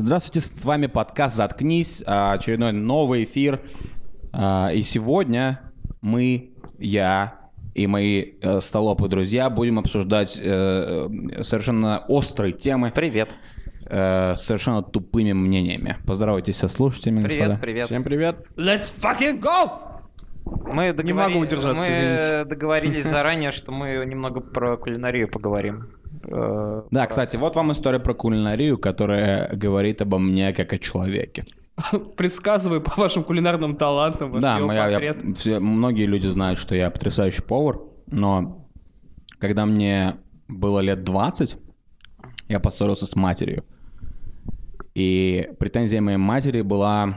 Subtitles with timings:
[0.00, 3.60] Здравствуйте, с вами подкаст «Заткнись», э, очередной новый эфир.
[4.32, 5.60] Э, И сегодня
[6.00, 7.34] мы, я
[7.74, 11.08] и мои э, столопы друзья будем обсуждать э,
[11.42, 13.30] совершенно острые темы Привет.
[13.86, 15.96] э, с совершенно тупыми мнениями.
[16.06, 17.60] Поздоровайтесь со слушателями, Привет, господа.
[17.60, 17.86] привет.
[17.86, 18.36] Всем привет.
[18.56, 19.80] Let's fucking go!
[20.72, 22.44] Мы договори- могу удержаться, мы извините.
[22.44, 25.88] договорились заранее, что мы немного про кулинарию поговорим.
[26.90, 31.44] Да, кстати, вот вам история про кулинарию, которая говорит обо мне как о человеке.
[32.16, 34.32] Предсказываю по вашим кулинарным талантам.
[34.32, 38.66] ваш Да, моя- я- все- многие люди знают, что я потрясающий повар, но
[39.38, 40.16] когда мне
[40.48, 41.56] было лет 20,
[42.48, 43.64] я поссорился с матерью.
[44.94, 47.16] И претензия моей матери была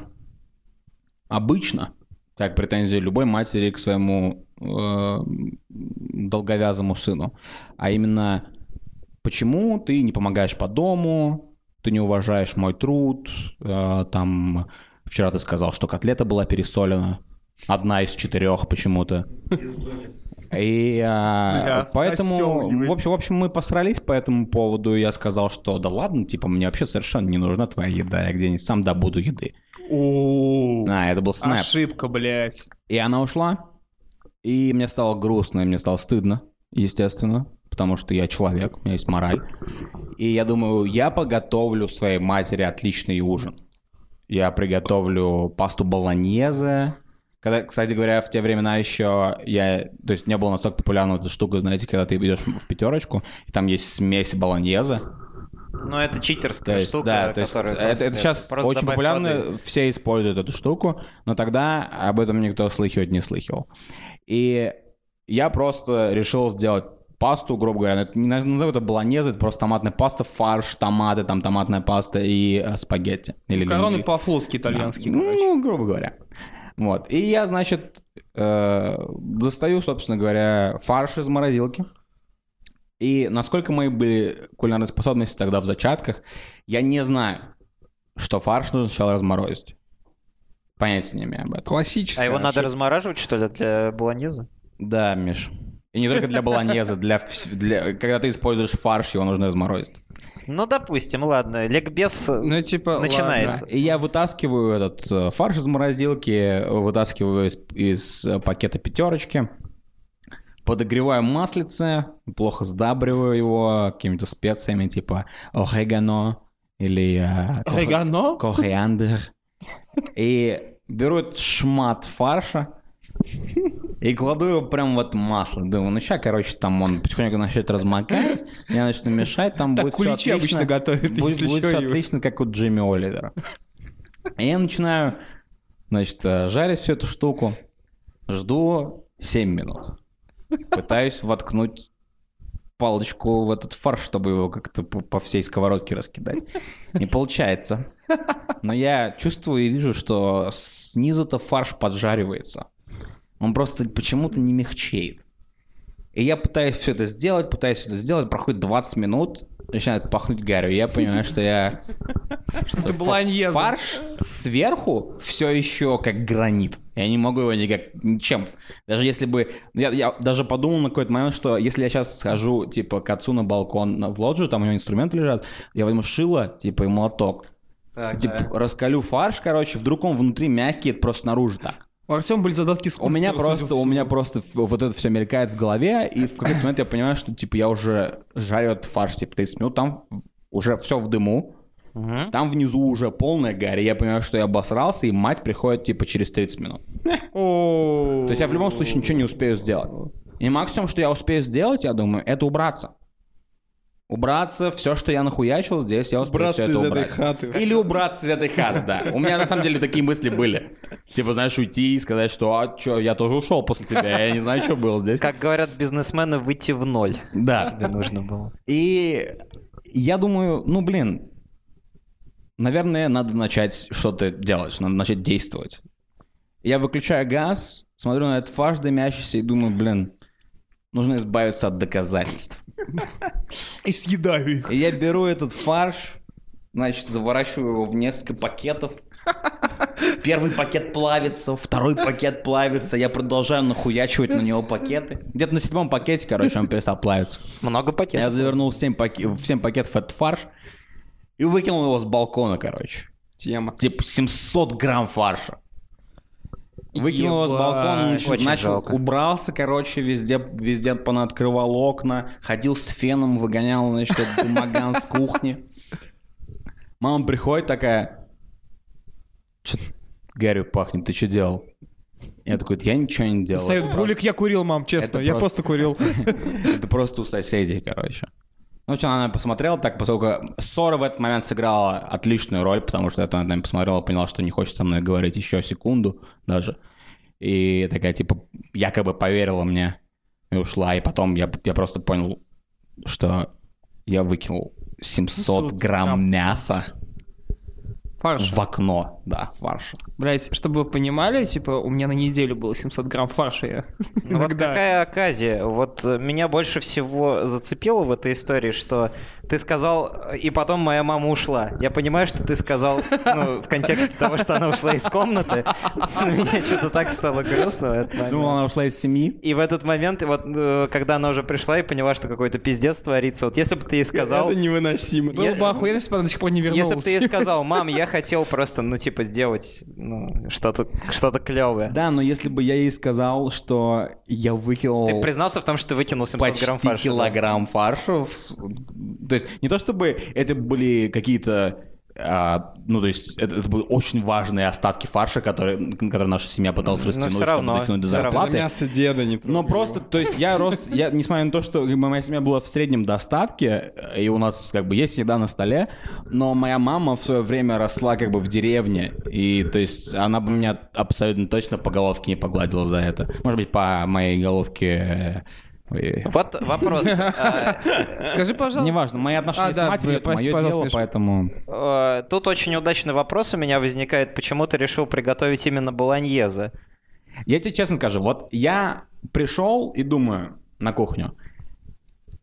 [1.28, 1.94] обычно,
[2.36, 5.18] как претензия любой матери к своему э,
[5.70, 7.34] долговязому сыну.
[7.78, 8.46] А именно,
[9.28, 14.70] почему ты не помогаешь по дому, ты не уважаешь мой труд, э, там,
[15.04, 17.20] вчера ты сказал, что котлета была пересолена,
[17.68, 19.28] одна из четырех почему-то.
[20.58, 25.50] И а, поэтому, в общем, в общем, мы посрались по этому поводу, и я сказал,
[25.50, 29.20] что да ладно, типа, мне вообще совершенно не нужна твоя еда, я где-нибудь сам добуду
[29.20, 29.56] еды.
[29.92, 31.60] А, это был снэп.
[31.60, 32.64] Ошибка, блядь.
[32.88, 33.72] И она ушла,
[34.42, 38.94] и мне стало грустно, и мне стало стыдно, естественно, потому что я человек, у меня
[38.94, 39.40] есть мораль.
[40.18, 43.54] И я думаю, я подготовлю своей матери отличный ужин.
[44.28, 46.96] Я приготовлю пасту болоньезе.
[47.40, 49.90] Когда, кстати говоря, в те времена еще я...
[50.06, 53.52] То есть не было настолько популярна эта штука, знаете, когда ты идешь в пятерочку, и
[53.52, 55.02] там есть смесь болоньезе.
[55.72, 58.88] Ну, это То читерская есть, штука, да, то есть это, просто- это сейчас просто очень
[58.88, 59.60] популярно, воды.
[59.64, 63.68] все используют эту штуку, но тогда об этом никто слыхивать не слыхивал.
[64.26, 64.74] И
[65.28, 66.86] я просто решил сделать
[67.20, 71.42] пасту, грубо говоря, это не назову это болоньезе, это просто томатная паста, фарш, томаты, там
[71.42, 73.36] томатная паста и э, спагетти.
[73.48, 74.04] Или Короны лингви.
[74.04, 75.20] по-флотски итальянские, Да.
[75.20, 75.38] короче.
[75.40, 76.18] Ну, грубо говоря.
[76.78, 77.12] Вот.
[77.12, 78.02] И я, значит,
[78.36, 81.86] э, достаю, собственно говоря, фарш из морозилки.
[83.00, 86.22] И насколько мои были кулинарные способности тогда в зачатках,
[86.66, 87.40] я не знаю,
[88.16, 89.76] что фарш нужно сначала разморозить.
[90.80, 91.64] Понятия не имею об этом.
[91.66, 92.66] Классическая А его надо ошибка.
[92.66, 94.48] размораживать, что ли, для болоньеза?
[94.78, 95.50] Да, Миш.
[95.98, 97.20] И не только для болоньеза, для,
[97.52, 97.94] для...
[97.96, 99.96] Когда ты используешь фарш, его нужно разморозить.
[100.46, 101.66] Ну, допустим, ладно.
[101.66, 103.66] Ликбез э, Ну, типа, начинается.
[103.66, 109.50] И я вытаскиваю этот э, фарш из морозилки, вытаскиваю из, из, э, пакета пятерочки,
[110.66, 116.38] подогреваю маслице, плохо сдабриваю его какими-то специями типа орегано
[116.78, 117.18] или
[117.66, 118.38] Орегано?
[118.38, 119.20] кориандр.
[120.16, 122.77] И беру этот шмат фарша
[124.00, 125.64] и кладу его прям в это масло.
[125.64, 129.96] Думаю, ну сейчас, короче, там он потихоньку начнет размокать, я начну мешать, там Так будет
[129.96, 130.36] куличи отлично.
[130.62, 131.86] обычно готовят, Будет, будет Юр.
[131.88, 133.34] отлично, как у Джимми Оливера.
[134.38, 135.18] И я начинаю,
[135.90, 137.56] значит, э, жарить всю эту штуку.
[138.28, 140.00] Жду 7 минут.
[140.70, 141.92] Пытаюсь воткнуть
[142.78, 146.40] палочку в этот фарш, чтобы его как-то по всей сковородке раскидать.
[146.94, 147.92] Не получается.
[148.62, 152.68] Но я чувствую и вижу, что снизу-то фарш поджаривается.
[153.40, 155.26] Он просто почему-то не мягчеет.
[156.14, 160.44] И я пытаюсь все это сделать, пытаюсь все это сделать, проходит 20 минут, начинает пахнуть
[160.44, 161.84] гарью, я понимаю, что я...
[162.74, 163.52] Это болоньезе.
[163.52, 166.80] Фарш сверху все еще как гранит.
[166.96, 168.48] Я не могу его никак ничем.
[168.88, 169.52] Даже если бы...
[169.74, 173.34] Я, я даже подумал на какой-то момент, что если я сейчас схожу, типа, к отцу
[173.34, 177.46] на балкон в лоджию, там у него инструменты лежат, я возьму шило, типа, и молоток.
[177.94, 178.60] Так, Типа, да.
[178.60, 181.88] раскалю фарш, короче, вдруг он внутри мягкий, это просто снаружи так.
[182.10, 185.10] У Артема были задатки У скульптора, меня судя просто, у меня просто вот это все
[185.10, 188.86] мелькает в голове, и в какой-то момент я понимаю, что, типа, я уже жарю этот
[188.86, 190.06] фарш, типа, 30 минут, там
[190.50, 191.56] уже все в дыму,
[191.94, 192.32] Мгм.
[192.32, 196.32] там внизу уже полная гарь, я понимаю, что я обосрался, и мать приходит, типа, через
[196.32, 196.82] 30 минут.
[197.34, 200.14] То есть я в любом случае ничего не успею сделать.
[200.40, 202.92] И максимум, что я успею сделать, я думаю, это убраться.
[204.10, 207.10] Убраться, все, что я нахуячил здесь, я успею Убраться все это из этой убрать.
[207.10, 207.48] хаты.
[207.60, 209.02] Или убраться из этой хаты, да.
[209.12, 210.78] У меня на самом деле такие мысли были.
[211.14, 214.40] Типа, знаешь, уйти и сказать, что, а чё, я тоже ушел после тебя, я не
[214.40, 215.20] знаю, что было здесь.
[215.20, 217.16] Как говорят бизнесмены, выйти в ноль.
[217.34, 217.72] Да.
[217.72, 218.52] Тебе нужно было.
[218.66, 219.28] И
[219.86, 221.32] я думаю, ну, блин,
[222.58, 225.82] наверное, надо начать что-то делать, надо начать действовать.
[226.62, 230.14] Я выключаю газ, смотрю на этот фарш дымящийся и думаю, блин,
[230.92, 232.64] нужно избавиться от доказательств.
[233.86, 234.72] И съедаю их.
[234.72, 236.16] И я беру этот фарш,
[236.74, 238.94] значит, заворачиваю его в несколько пакетов,
[240.24, 245.20] первый пакет плавится, второй пакет плавится, я продолжаю нахуячивать на него пакеты.
[245.34, 247.40] Где-то на седьмом пакете, короче, он перестал плавиться.
[247.62, 248.32] Много Я пакетов.
[248.34, 250.48] завернул в 7, паке- в 7 пакетов этот фарш
[251.38, 253.06] и выкинул его с балкона, короче.
[253.38, 253.76] Тема.
[253.78, 255.60] Типа 700 грамм фарша.
[256.94, 258.92] Выкинул его с балкона, начал, Очень начал- жалко.
[258.92, 265.68] убрался, короче, везде, везде понаоткрывал окна, ходил с феном, выгонял, значит, этот дымоган с кухни.
[267.00, 268.27] Мама приходит такая,
[269.68, 269.80] что
[270.36, 271.66] гарью пахнет, ты что делал?
[272.46, 273.60] Я такой, я ничего не делал.
[273.60, 275.20] Встает булик, я курил, мам, честно.
[275.20, 275.98] Я просто- курил.
[276.66, 278.28] Это просто у соседей, короче.
[278.88, 283.22] Ну, что, она посмотрела так, поскольку ссора в этот момент сыграла отличную роль, потому что
[283.22, 286.78] это она посмотрела, поняла, что не хочет со мной говорить еще секунду даже.
[287.42, 290.00] И такая, типа, якобы поверила мне
[290.52, 290.96] и ушла.
[290.96, 292.42] И потом я, я просто понял,
[293.06, 293.54] что
[294.06, 296.30] я выкинул 700 700 грамм грамм.
[296.30, 296.94] мяса
[298.20, 298.52] Фарш.
[298.52, 299.22] в окно.
[299.26, 299.96] Да, фарша.
[300.18, 303.68] Блять, чтобы вы понимали, типа, у меня на неделю было 700 грамм фарша.
[303.68, 303.86] я
[304.24, 305.64] Ну вот какая оказия?
[305.64, 309.12] Вот э, меня больше всего зацепило в этой истории, что
[309.50, 311.72] ты сказал, и потом моя мама ушла.
[311.80, 315.64] Я понимаю, что ты сказал, ну, в контексте того, что она ушла из комнаты.
[315.96, 318.32] но Мне что-то так стало грустно в этот момент.
[318.32, 319.30] Думал, она ушла из семьи.
[319.42, 322.98] И в этот момент, вот, э, когда она уже пришла и поняла, что какой-то пиздец
[323.00, 324.50] творится, вот если бы ты ей сказал...
[324.50, 325.32] Это невыносимо.
[325.34, 327.04] Было бы охуенно, если бы она до сих пор не Если бы вернулась.
[327.04, 331.90] ты ей сказал, мам, я хотел просто, ну, типа, сделать ну, что-то что клевое.
[331.90, 335.08] Да, но если бы я ей сказал, что я выкинул...
[335.08, 337.04] Ты признался в том, что ты выкинул 700 почти грамм фарша.
[337.04, 338.26] килограмм фарша.
[339.28, 341.78] То есть не то чтобы это были какие-то
[342.20, 346.74] а, ну, то есть это, это были очень важные остатки фарша, которые, которые наша семья
[346.74, 348.32] пыталась Но растянуть, чтобы равно, дотянуть до всё равно.
[348.32, 348.58] зарплаты.
[348.58, 352.22] мясо деда не Но просто, то есть я рос, я, несмотря на то, что моя
[352.24, 355.90] семья была в среднем достатке, э, и у нас как бы есть еда на столе,
[356.26, 360.40] но моя мама в свое время росла как бы в деревне, и то есть она
[360.40, 363.30] бы меня абсолютно точно по головке не погладила за это.
[363.44, 365.44] Может быть, по моей головке...
[365.92, 367.06] э, ой, Вот вопрос.
[367.18, 367.80] А,
[368.28, 368.82] Скажи, пожалуйста.
[368.82, 370.96] Неважно, мои отношения А, с да, матерью это мое дело, Миша.
[370.96, 371.50] поэтому...
[371.68, 376.72] э, Тут очень удачный вопрос у меня возникает, почему ты решил приготовить именно болоньезе?
[377.46, 381.36] Я тебе честно скажу, вот я пришел и думаю на кухню,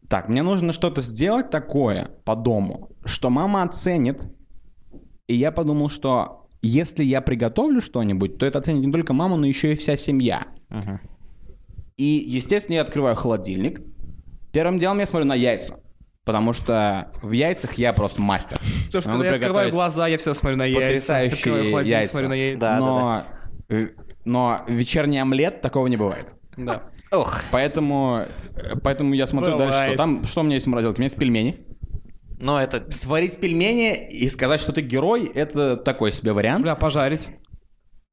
[0.08, 4.29] так, мне нужно что-то сделать такое по дому, что мама оценит,
[5.26, 9.46] и я подумал, что если я приготовлю что-нибудь, то это оценит не только мама, но
[9.46, 10.46] еще и вся семья.
[11.96, 13.81] И, естественно, я открываю холодильник.
[14.52, 15.81] Первым делом я смотрю на яйца.
[16.25, 18.58] Потому что в яйцах я просто мастер.
[18.87, 20.81] Потому что Могу я открываю глаза, я всегда смотрю на яйца.
[20.81, 22.12] потрясающие яйца.
[22.12, 22.61] смотрю на яйца.
[22.61, 22.79] Да.
[22.79, 23.25] но,
[23.69, 23.88] э,
[24.25, 26.35] но вечерний омлет такого не бывает.
[26.56, 26.85] Да.
[27.11, 28.26] Ох, Поэтому,
[28.82, 29.70] поэтому я смотрю Бывает.
[29.73, 30.96] дальше, что там, что у меня есть в морозилке?
[30.96, 31.58] У меня есть пельмени.
[32.41, 32.91] ну это...
[32.91, 36.62] Сварить пельмени и сказать, что ты герой, это такой себе вариант.
[36.62, 37.29] Бля, пожарить.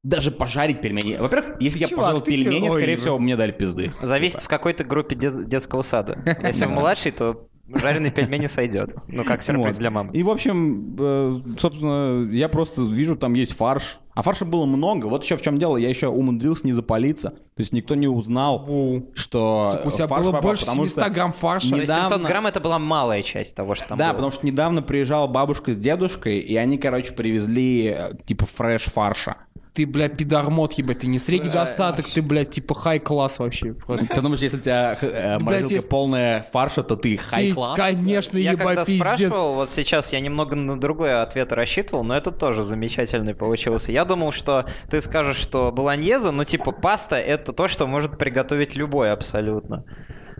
[0.02, 1.16] Даже пожарить пельмени.
[1.16, 3.92] Во-первых, если я Чувак, пожарил ты пельмени, герой, скорее всего, мне дали пизды.
[4.02, 6.18] Зависит в какой-то группе дет- детского сада.
[6.42, 8.96] Если в младшей, то жареный пельмени сойдет.
[9.06, 9.78] Ну, как сюрприз Вот.
[9.78, 10.10] для мамы.
[10.12, 14.00] И, в общем, э, собственно, я просто вижу, там есть фарш.
[14.14, 15.06] А фарша было много.
[15.06, 17.30] Вот еще в чем дело, я еще умудрился не запалиться.
[17.30, 19.10] То есть никто не узнал, Воу.
[19.14, 21.76] что Сука, у тебя фарш было попал, больше потому 700 что грамм фарша.
[21.76, 24.14] Есть 700 недавно- грамм это была малая часть того, что там Да, было.
[24.14, 29.36] потому что недавно приезжала бабушка с дедушкой, и они, короче, привезли э, типа фреш фарша.
[29.74, 33.72] Ты, бля, пидормот, ебать, ты не средний достаток, ты, блядь, типа хай-класс вообще.
[33.72, 34.06] Просто.
[34.06, 37.78] Ты думаешь, если у тебя э, морозилка если- полная фарша, то ты хай-класс?
[37.78, 39.00] конечно, Я когда пиздец.
[39.00, 43.92] спрашивал, вот сейчас я немного на другой ответ рассчитывал, но это тоже замечательный получился.
[43.92, 48.76] Я думал, что ты скажешь, что болоньеза, ну типа паста это то, что может приготовить
[48.76, 49.84] любой абсолютно.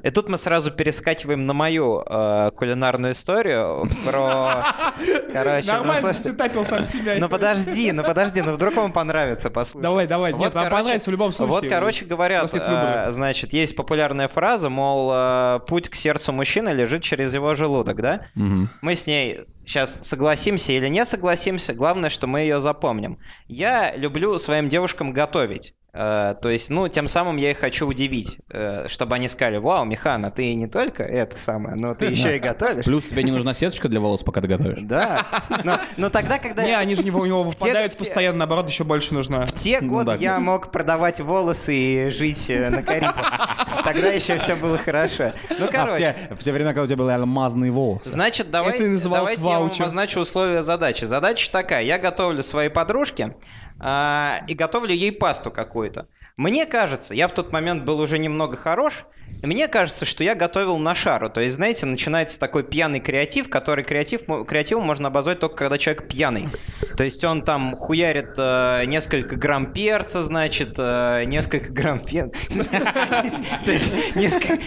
[0.03, 4.65] И тут мы сразу перескакиваем на мою э, кулинарную историю про...
[5.33, 7.17] Короче, ну, Нормально слушай, засетапил сам себя.
[7.19, 9.83] Ну подожди, ну подожди, ну вдруг вам понравится, послушай.
[9.83, 11.53] Давай, давай, Вот, нет, нам короче, понравится в любом случае.
[11.53, 17.03] Вот, короче говоря, э, значит, есть популярная фраза, мол, э, путь к сердцу мужчины лежит
[17.03, 18.27] через его желудок, да?
[18.35, 18.71] Мгм.
[18.81, 23.19] Мы с ней сейчас согласимся или не согласимся, главное, что мы ее запомним.
[23.47, 25.75] Я люблю своим девушкам готовить.
[25.95, 29.85] Э, то есть, ну, тем самым я их хочу удивить, э, чтобы они сказали, вау,
[29.85, 32.87] Михана, ты не только это самое, но ты еще и готовишь.
[32.87, 34.79] Плюс тебе не нужна сеточка для волос, пока ты готовишь.
[34.93, 35.25] Да.
[35.65, 36.65] Но, но тогда, когда...
[36.65, 39.47] Не, они же у него выпадают постоянно, наоборот, еще больше нужна.
[39.47, 43.59] В те Ну годы я мог продавать волосы и жить э, на Карибах.
[43.85, 45.33] Тогда еще все было хорошо.
[45.59, 45.97] Ну, А короче.
[46.29, 48.11] те, в те времена, когда у тебя были алмазные волосы.
[48.11, 51.05] Значит, давай, давайте я вам обозначу условия задачи.
[51.05, 51.83] Задача такая.
[51.83, 53.35] Я готовлю своей подружке а,
[53.83, 56.07] и готовлю ей пасту какую-то.
[56.37, 59.07] Мне кажется, я в тот момент был уже немного хорош,
[59.43, 61.29] мне кажется, что я готовил на шару.
[61.29, 66.07] То есть, знаете, начинается такой пьяный креатив, который креатив, креативом можно обозвать только когда человек
[66.07, 66.49] пьяный.
[66.97, 72.39] То есть он там хуярит э, несколько грамм перца, значит, э, несколько грамм перца.
[73.65, 74.59] То есть, несколько...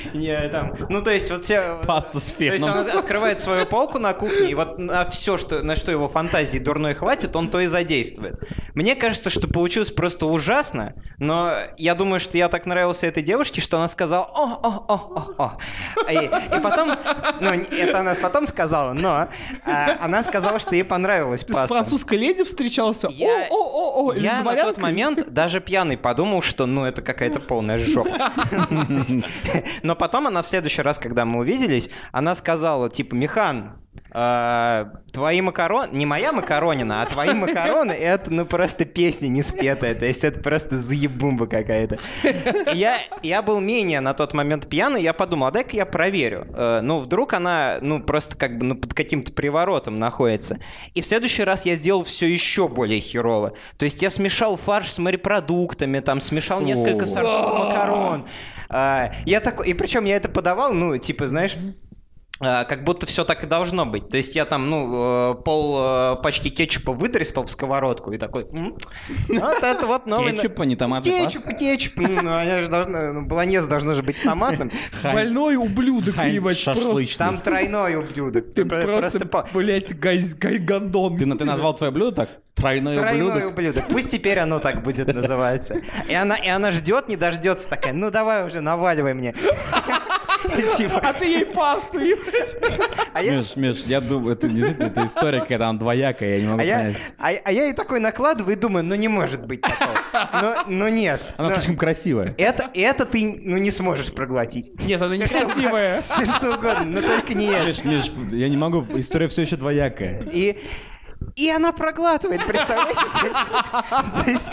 [0.90, 1.80] Ну, то есть, вот все...
[1.86, 5.76] Паста с То есть он открывает свою полку на кухне, и вот на все, на
[5.76, 8.36] что его фантазии дурной хватит, он то и задействует.
[8.74, 13.62] Мне кажется, что получилось просто ужасно, но я думаю, что я так нравился этой девушке,
[13.62, 15.58] что она сказала «О, о, о, о,
[16.06, 16.12] о».
[16.12, 16.94] И, и потом,
[17.40, 19.28] ну, это она потом сказала, но
[19.66, 23.08] а, она сказала, что ей понравилось Ты с французской леди встречался?
[23.12, 24.14] Я- О-о-о-о!
[24.14, 28.32] Или с Я на тот момент даже пьяный подумал, что ну это какая-то полная жопа.
[29.84, 33.74] Но потом она в следующий раз, когда мы увиделись, она сказала, типа, Михан,
[35.12, 40.06] твои макароны, не моя макаронина, а твои макароны, это ну просто песня не спетая, то
[40.06, 42.00] есть это просто заебумба какая-то.
[42.74, 46.48] Я, я был менее на тот момент пьяный, я подумал, а дай-ка я проверю.
[46.54, 50.60] Э, Ну, вдруг она, ну, просто как бы ну, под каким-то приворотом находится.
[50.94, 53.54] И в следующий раз я сделал все еще более херово.
[53.78, 58.26] То есть я смешал фарш с морепродуктами, там, смешал несколько сортов макарон.
[58.70, 61.85] А, Я такой, и причем я это подавал, ну, типа, знаешь, а,
[62.66, 64.10] как будто все так и должно быть.
[64.10, 68.46] То есть я там, ну, э, пол э, пачки кетчупа выдристал в сковородку и такой,
[68.52, 68.78] «М,
[69.30, 70.34] вот это вот новый...
[70.34, 71.94] Кетчуп, а не томатный Кетчуп, кетчуп.
[71.96, 74.70] Ну, она же должна, ну, болонез должно же быть томатным.
[75.02, 77.18] Больной ублюдок, ебать, просто.
[77.18, 78.54] Там тройной ублюдок.
[78.54, 79.98] Ты Про- просто, блядь,
[80.66, 81.18] гондон.
[81.18, 82.30] Ты, ты назвал твое блюдо так?
[82.66, 83.52] Тройной Тройной ублюдок?
[83.52, 83.88] ублюдок.
[83.90, 85.76] Пусть теперь оно так будет называться.
[86.08, 89.36] И она, и она ждет, не дождется такая, ну давай уже, наваливай мне.
[90.78, 92.56] Типа, А ты ей пасту, ебать.
[93.14, 96.62] а Миш, Миш, я думаю, это действительно это история, когда она двоякая, я не могу
[96.62, 96.98] А я, понять.
[97.18, 99.90] а, а я и такой накладываю и думаю, ну не может быть такого.
[100.14, 101.20] Но, но нет.
[101.38, 102.36] Она слишком красивая.
[102.38, 104.72] это, это ты ну, не сможешь проглотить.
[104.86, 106.02] Нет, она некрасивая.
[106.02, 107.68] Все что угодно, но только не это.
[107.68, 110.24] Миш, Миш, я не могу, история все еще двоякая.
[110.32, 110.60] И,
[111.36, 113.02] и она проглатывает, представляете?
[114.24, 114.46] То есть,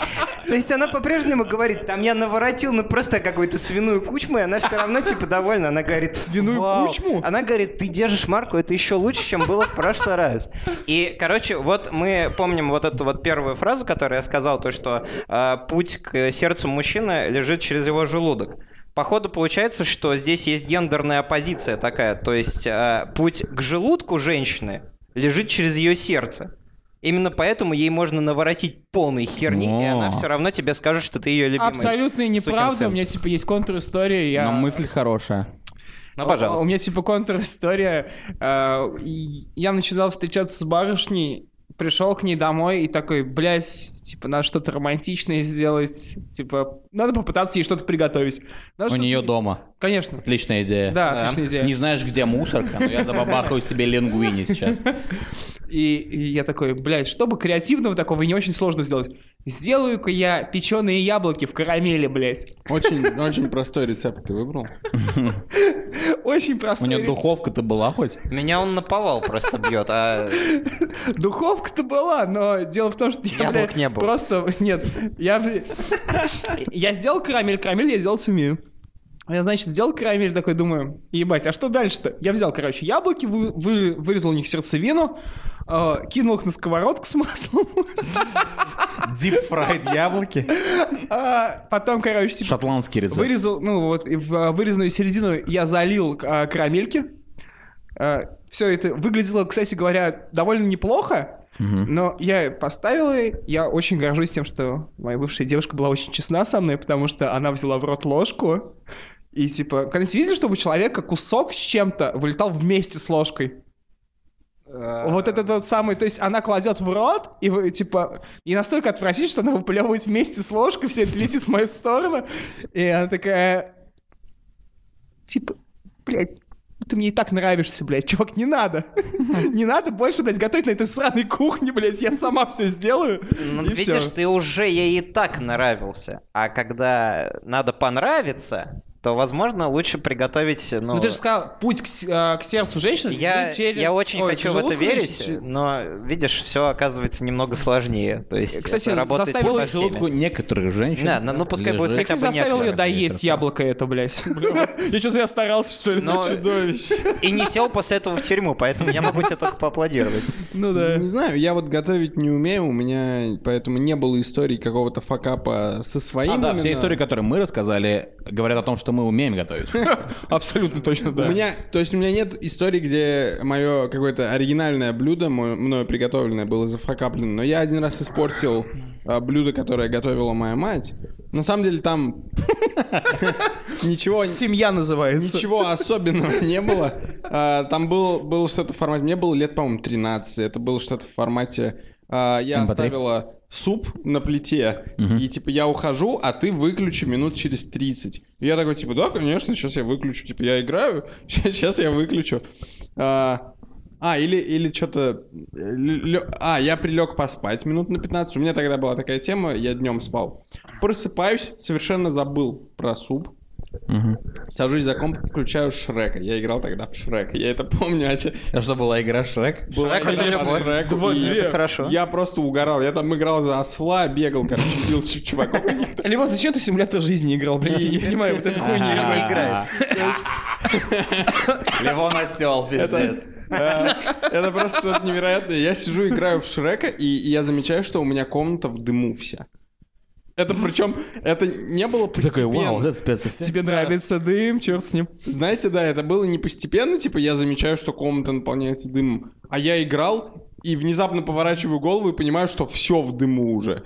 [0.45, 4.59] то есть она по-прежнему говорит, там я наворотил, ну просто какую-то свиную кучму, и она
[4.59, 5.69] все равно типа довольна.
[5.69, 6.87] Она говорит, Свиную «Вау».
[6.87, 7.21] кучму?
[7.23, 10.49] Она говорит, ты держишь марку, это еще лучше, чем было в прошлый раз.
[10.87, 15.05] И, короче, вот мы помним вот эту вот первую фразу, которую я сказал, то, что
[15.27, 18.57] э, путь к сердцу мужчины лежит через его желудок.
[18.93, 24.83] Походу получается, что здесь есть гендерная оппозиция такая, то есть э, путь к желудку женщины
[25.15, 26.55] лежит через ее сердце.
[27.03, 29.93] Именно поэтому ей можно наворотить полной херни, и О.
[29.97, 31.67] она все равно тебе скажет, что ты ее любимый.
[31.67, 32.87] Абсолютно неправда.
[32.87, 34.31] У меня, типа, есть контр-история.
[34.31, 34.45] Я...
[34.49, 35.47] Но мысль хорошая.
[36.15, 36.63] Ну, У пожалуйста.
[36.65, 38.09] меня, типа, контр-история.
[38.39, 44.29] Э, и Я начинал встречаться с барышней, пришел к ней домой и такой, блядь, типа,
[44.29, 46.17] надо что-то романтичное сделать.
[46.33, 48.39] Типа, надо попытаться ей что-то приготовить.
[48.77, 49.59] Надо У что-то- нее дома.
[49.79, 50.19] Конечно.
[50.19, 50.91] Отличная идея.
[50.91, 51.21] Да, Да.
[51.25, 51.63] отличная идея.
[51.63, 54.77] Не знаешь, где мусорка, но я забабахаю тебе лингвини сейчас.
[55.73, 59.09] И, и я такой, блядь, чтобы креативного такого и не очень сложно сделать.
[59.43, 62.45] Сделаю-ка я печеные яблоки в карамели, блядь.
[62.69, 64.67] Очень, очень простой рецепт ты выбрал.
[66.23, 67.15] Очень У простой нее рецепт.
[67.15, 68.23] духовка-то была хоть?
[68.25, 70.29] Меня он наповал просто бьет, а
[71.15, 73.99] Духовка-то была, но дело в том, что я, блядь, не было.
[73.99, 74.45] просто...
[74.59, 74.87] Нет,
[75.17, 75.43] я...
[76.71, 78.59] Я сделал карамель, карамель я сделать умею.
[79.29, 82.15] Я, значит, сделал карамель, такой думаю, ебать, а что дальше-то?
[82.19, 85.17] Я взял, короче, яблоки, вы- вы- вырезал у них сердцевину,
[85.67, 87.67] э, кинул их на сковородку с маслом,
[89.21, 90.45] Deep fried яблоки.
[91.09, 93.17] а потом, короче, типа, Шотландский рецепт.
[93.19, 97.05] Вырезал, ну вот, и в а, вырезанную середину я залил а, карамельки.
[98.49, 101.39] все это выглядело, кстати говоря, довольно неплохо.
[101.59, 106.45] Но я поставил ее, я очень горжусь тем, что моя бывшая девушка была очень честна
[106.45, 108.75] со мной, потому что она взяла в рот ложку,
[109.35, 113.63] и типа, когда-нибудь видели, чтобы у человека кусок с чем-то вылетал вместе с ложкой?
[114.65, 119.29] Вот это тот самый, то есть она кладет в рот, и типа, и настолько отвратительно,
[119.29, 122.25] что она выплевывает вместе с ложкой, все это летит в мою сторону,
[122.71, 123.75] и она такая,
[125.25, 125.55] типа,
[126.05, 126.39] блядь,
[126.87, 128.85] ты мне и так нравишься, блядь, чувак, не надо.
[129.51, 133.21] Не надо больше, блядь, готовить на этой сраной кухне, блядь, я сама все сделаю.
[133.53, 136.21] Ну, видишь, ты уже ей и так нравился.
[136.33, 140.69] А когда надо понравиться, то, возможно, лучше приготовить...
[140.71, 143.81] Ну, Ну ты же сказал, путь к, а, к сердцу женщины я, через...
[143.81, 145.41] я очень Ой, хочу в это верить, женщины.
[145.41, 148.25] но, видишь, все оказывается немного сложнее.
[148.29, 151.05] То есть Кстати, заставил желудку некоторых женщин.
[151.05, 151.91] Да, ну, ну, пускай будет.
[151.91, 153.25] Я, хотя бы заставил ее доесть сердца.
[153.25, 154.23] яблоко это, блядь.
[154.91, 156.01] Я что, зря старался, что ли?
[156.01, 156.95] Чудовище.
[157.21, 160.23] И не сел после этого в тюрьму, поэтому я могу тебе только поаплодировать.
[160.53, 160.95] Ну да.
[160.95, 165.81] Не знаю, я вот готовить не умею, у меня поэтому не было истории какого-то факапа
[165.83, 166.31] со своим.
[166.35, 169.69] А, да, все истории, которые мы рассказали, говорят о том, что мы умеем готовить.
[170.29, 171.25] Абсолютно точно, да.
[171.27, 176.45] У меня, то есть у меня нет истории, где мое какое-то оригинальное блюдо, мною приготовленное,
[176.45, 177.27] было зафакаплено.
[177.33, 178.65] Но я один раз испортил
[179.05, 180.93] а, блюдо, которое готовила моя мать.
[181.31, 182.25] На самом деле там
[183.83, 185.37] ничего, Семья называется.
[185.37, 186.93] ничего особенного не было.
[187.23, 189.03] А, Там был, было что-то в формате...
[189.03, 190.37] Мне было лет, по-моему, 13.
[190.39, 191.81] Это было что-то в формате...
[192.09, 192.69] а, Я MP3?
[192.71, 198.23] оставила суп на плите, и типа я ухожу, а ты выключи минут через 30.
[198.39, 200.25] И я такой, типа, да, конечно, сейчас я выключу.
[200.25, 202.41] Типа, я играю, сейчас я выключу.
[202.95, 203.53] А,
[203.99, 205.23] а, или, или что-то...
[206.39, 208.35] А, я прилег поспать минут на 15.
[208.37, 210.45] У меня тогда была такая тема, я днем спал.
[210.81, 213.29] Просыпаюсь, совершенно забыл про суп.
[214.49, 216.19] Сажусь за комп, включаю Шрека.
[216.19, 217.37] Я играл тогда в Шрека.
[217.37, 218.09] Я это помню.
[218.11, 219.67] А че- А что была игра Шрек?
[219.75, 220.45] Была Шрек игра.
[220.45, 221.39] Шреку, Два- и две.
[221.41, 221.87] Это хорошо.
[221.89, 222.81] Я просто угорал.
[222.81, 226.07] Я там играл за осла, бегал, короче, бил чуваков каких-то.
[226.07, 227.79] Левон, зачем ты в симулятор жизни играл, блядь?
[227.79, 229.27] Я не понимаю, вот эту хуйню Ага.
[229.27, 229.67] играет.
[231.83, 233.27] Левон осел, пиздец.
[233.53, 233.97] Это
[234.31, 235.57] это просто что-то невероятное.
[235.57, 239.45] Я сижу, играю в Шрека, и я замечаю, что у меня комната в дыму вся.
[240.35, 242.73] Это причем, это не было Ты такой, вау, постепенно.
[242.73, 243.45] вот это спецэффект.
[243.45, 245.07] Тебе нравится дым, черт с ним.
[245.25, 249.81] Знаете, да, это было не постепенно, типа я замечаю, что комната наполняется дымом, а я
[249.83, 253.83] играл и внезапно поворачиваю голову и понимаю, что все в дыму уже.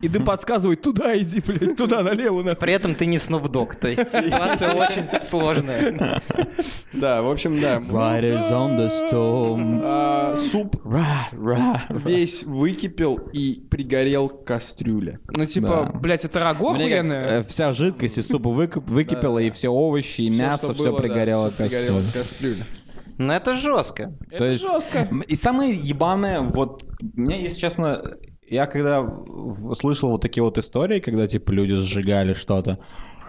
[0.00, 2.56] И дым подсказывает, туда иди, блядь, туда, налево, нахуй.
[2.56, 6.22] При этом ты не Dogg, то есть ситуация очень сложная.
[6.94, 7.78] Да, в общем, да.
[7.78, 9.80] Riders on the storm.
[9.84, 11.82] А, суп Ра, ра.
[11.90, 15.20] весь выкипел и пригорел к кастрюле.
[15.36, 15.98] Ну, типа, Да.
[15.98, 17.40] блядь, это рагу охуенное?
[17.40, 21.02] э, вся жидкость из супа выкип- выкипела, и все овощи, и мясо, все было, да,
[21.02, 22.02] пригорело всё к кастрюле.
[22.14, 22.62] кастрюле.
[23.18, 24.14] Но это жестко.
[24.30, 25.08] Это есть- жестко.
[25.28, 28.16] И самое ебаное, вот, мне, если честно,
[28.50, 29.08] я когда
[29.74, 32.78] слышал вот такие вот истории, когда, типа, люди сжигали что-то,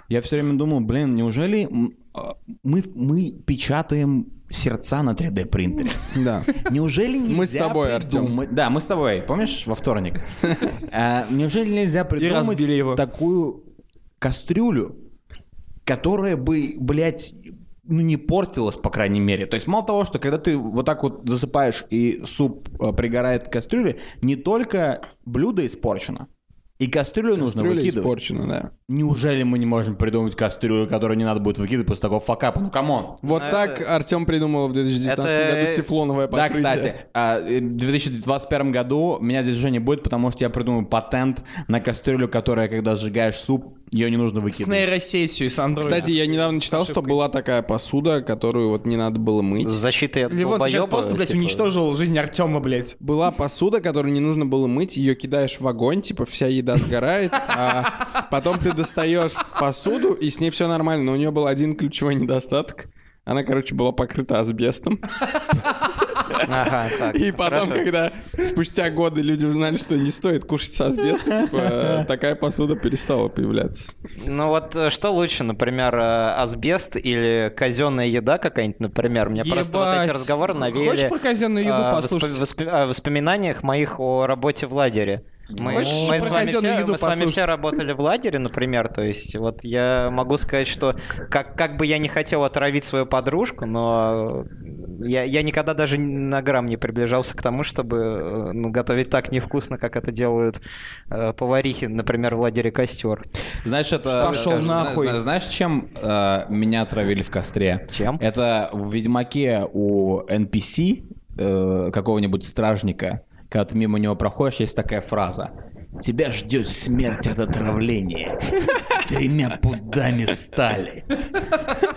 [0.10, 1.70] я все время думал, блин, неужели
[2.14, 5.90] а, мы, мы печатаем сердца на 3D принтере?
[6.26, 6.44] Да.
[6.70, 9.22] Неужели нельзя Мы с тобой, придумать- Да, мы с тобой.
[9.22, 10.20] Помнишь, во вторник?
[10.92, 12.58] А, Неужели нельзя придумать
[12.98, 13.64] такую
[14.20, 14.98] кастрюлю,
[15.86, 17.34] которая бы, блядь,
[17.84, 19.46] ну, не портилась, по крайней мере.
[19.46, 23.48] То есть мало того, что когда ты вот так вот засыпаешь и суп э, пригорает
[23.48, 26.28] к кастрюле, не только блюдо испорчено,
[26.78, 28.06] и кастрюлю нужно Кастрюля выкидывать.
[28.06, 28.72] испорчена, да.
[28.96, 32.60] Неужели мы не можем придумать кастрюлю, которую не надо будет выкидывать после такого факапа?
[32.60, 33.16] Ну, come on.
[33.22, 36.64] Вот Ну, так это- Артем придумал в 2019 Это- году тефлоновое Да, покрытие.
[36.64, 40.86] кстати, а, э, в 2021 году меня здесь уже не будет, потому что я придумаю
[40.86, 44.74] патент на кастрюлю, которая, когда сжигаешь суп, ее не нужно С выкидывать.
[44.78, 45.92] нейросетью, с андроидом.
[46.00, 49.68] Кстати, я недавно читал, что была такая посуда, которую вот не надо было мыть.
[49.68, 52.96] С защитой от Левон, ты сейчас просто, блядь, типа, уничтожил жизнь Артема, блядь.
[53.02, 57.32] Была посуда, которую не нужно было мыть, ее кидаешь в огонь, типа вся еда сгорает,
[57.34, 61.76] а потом ты достаешь посуду, и с ней все нормально, но у нее был один
[61.76, 62.88] ключевой недостаток.
[63.24, 65.00] Она, короче, была покрыта асбестом.
[66.48, 67.74] Ага, так, И потом, хорошо.
[67.74, 73.28] когда спустя годы люди узнали, что не стоит кушать с асбестом, типа, такая посуда перестала
[73.28, 73.92] появляться.
[74.26, 79.30] Ну вот э, что лучше, например, э, асбест или казенная еда какая-нибудь, например?
[79.30, 80.16] Мне просто вот эти Ебать.
[80.16, 82.56] разговоры навеяли Хочешь про казенную еду а, послушать?
[82.68, 85.26] а, воспоминаниях моих о работе в лагере.
[85.60, 88.88] Мы, Хочешь мы с вами, все, еду мы с вами все работали в лагере, например,
[88.88, 90.96] то есть вот я могу сказать, что
[91.30, 94.46] как, как бы я не хотел отравить свою подружку, но
[95.00, 99.32] я, я никогда даже на грамм не приближался к тому, чтобы э, ну, готовить так
[99.32, 100.62] невкусно, как это делают
[101.10, 103.24] э, поварихи, например, в лагере костер.
[103.66, 104.34] Знаешь, это...
[104.34, 105.08] Скажу, нахуй.
[105.08, 107.88] зна- Знаешь, чем э, меня отравили в костре?
[107.92, 108.18] Чем?
[108.22, 111.04] Это в Ведьмаке у NPC
[111.38, 115.52] э, какого-нибудь стражника, когда ты мимо него проходишь, есть такая фраза.
[116.02, 118.40] Тебя ждет смерть от отравления.
[119.10, 121.04] Тремя пудами стали.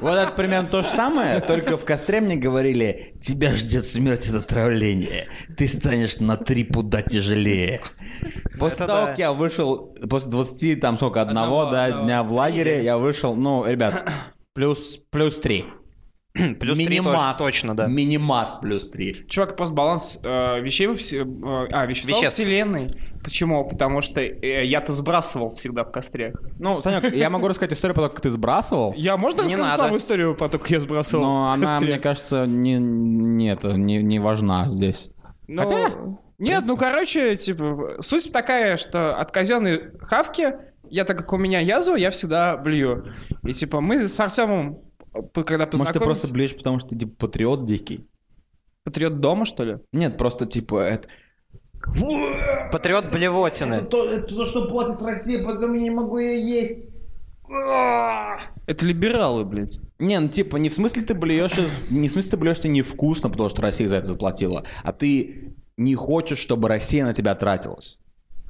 [0.00, 4.42] Вот это примерно то же самое, только в костре мне говорили, тебя ждет смерть от
[4.42, 5.28] отравления.
[5.56, 7.82] Ты станешь на три пуда тяжелее.
[8.58, 9.06] После Это того, да.
[9.10, 12.04] как я вышел, после 20, там сколько, одного, Одного, да, одного.
[12.04, 14.12] дня в лагере, я вышел, ну, ребят,
[14.54, 15.66] плюс, плюс три.
[16.58, 17.36] Плюс Минимас.
[17.36, 17.86] точно, да.
[17.86, 19.26] Минимас плюс 3.
[19.28, 21.18] Чувак, просто баланс э, вещей во все...
[21.22, 22.34] э, а, вещества во Веществ.
[22.40, 22.92] вселенной.
[23.22, 23.64] Почему?
[23.68, 26.34] Потому что э, я-то сбрасывал всегда в костре.
[26.58, 28.92] Ну, Санек, я могу рассказать историю про то, как ты сбрасывал.
[28.96, 29.82] Я, можно Не рассказать надо.
[29.84, 33.74] самую историю про то, как я сбрасывал Но в она, мне кажется, не, не, это,
[33.74, 35.10] не, не важна здесь.
[35.46, 35.90] Ну, Хотя,
[36.38, 40.54] Нет, ну, короче, типа, суть такая, что от казенной хавки,
[40.90, 43.12] я так как у меня язва, я всегда блюю.
[43.44, 44.80] И, типа, мы с Артемом,
[45.32, 46.04] когда Может, ты познакомились...
[46.04, 48.06] просто блюешь, потому что ты типа патриот дикий?
[48.84, 49.78] Патриот дома, что ли?
[49.92, 51.08] Нет, просто типа это...
[52.72, 53.74] Патриот блевотины.
[53.74, 56.88] это за что платит Россия, поэтому я не могу ее есть.
[58.66, 59.78] Это либералы, блядь.
[59.98, 61.56] Не, ну типа, не в смысле ты блюешь,
[61.90, 65.54] не в смысле ты блюешь, что невкусно, потому что Россия за это заплатила, а ты
[65.76, 68.00] не хочешь, чтобы Россия на тебя тратилась.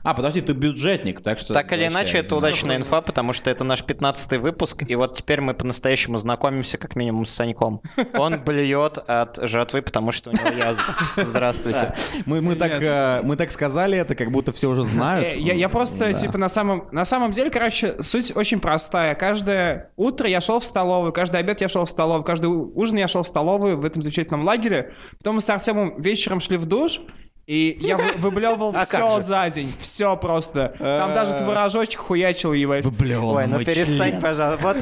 [0.05, 1.55] А, подожди, ты бюджетник, так что...
[1.55, 5.41] Так или иначе, это удачная инфа, потому что это наш 15 выпуск, и вот теперь
[5.41, 7.81] мы по-настоящему знакомимся как минимум с Саньком.
[8.19, 10.85] Он блюет от жатвы, потому что у него язва.
[11.17, 11.95] Здравствуйте.
[12.27, 15.27] Мы, мы, так, э, мы так сказали это, как будто все уже знают.
[15.27, 16.13] Э, Я, я просто, Да.
[16.13, 19.15] типа, на самом, на самом деле, короче, суть очень простая.
[19.15, 23.09] Каждое утро я шел в столовую, каждый обед я шел в столовую, каждый ужин я
[23.09, 24.93] шел в столовую в этом замечательном лагере.
[25.17, 27.01] Потом мы с Артемом вечером шли в душ,
[27.47, 29.73] и я вы- выблевывал А все за день.
[29.79, 30.75] Все просто.
[30.79, 32.85] Там даже творожочек хуячил, ебать.
[32.85, 34.63] Выблевал Ой, ну перестань, пожалуйста.
[34.65, 34.77] Вот,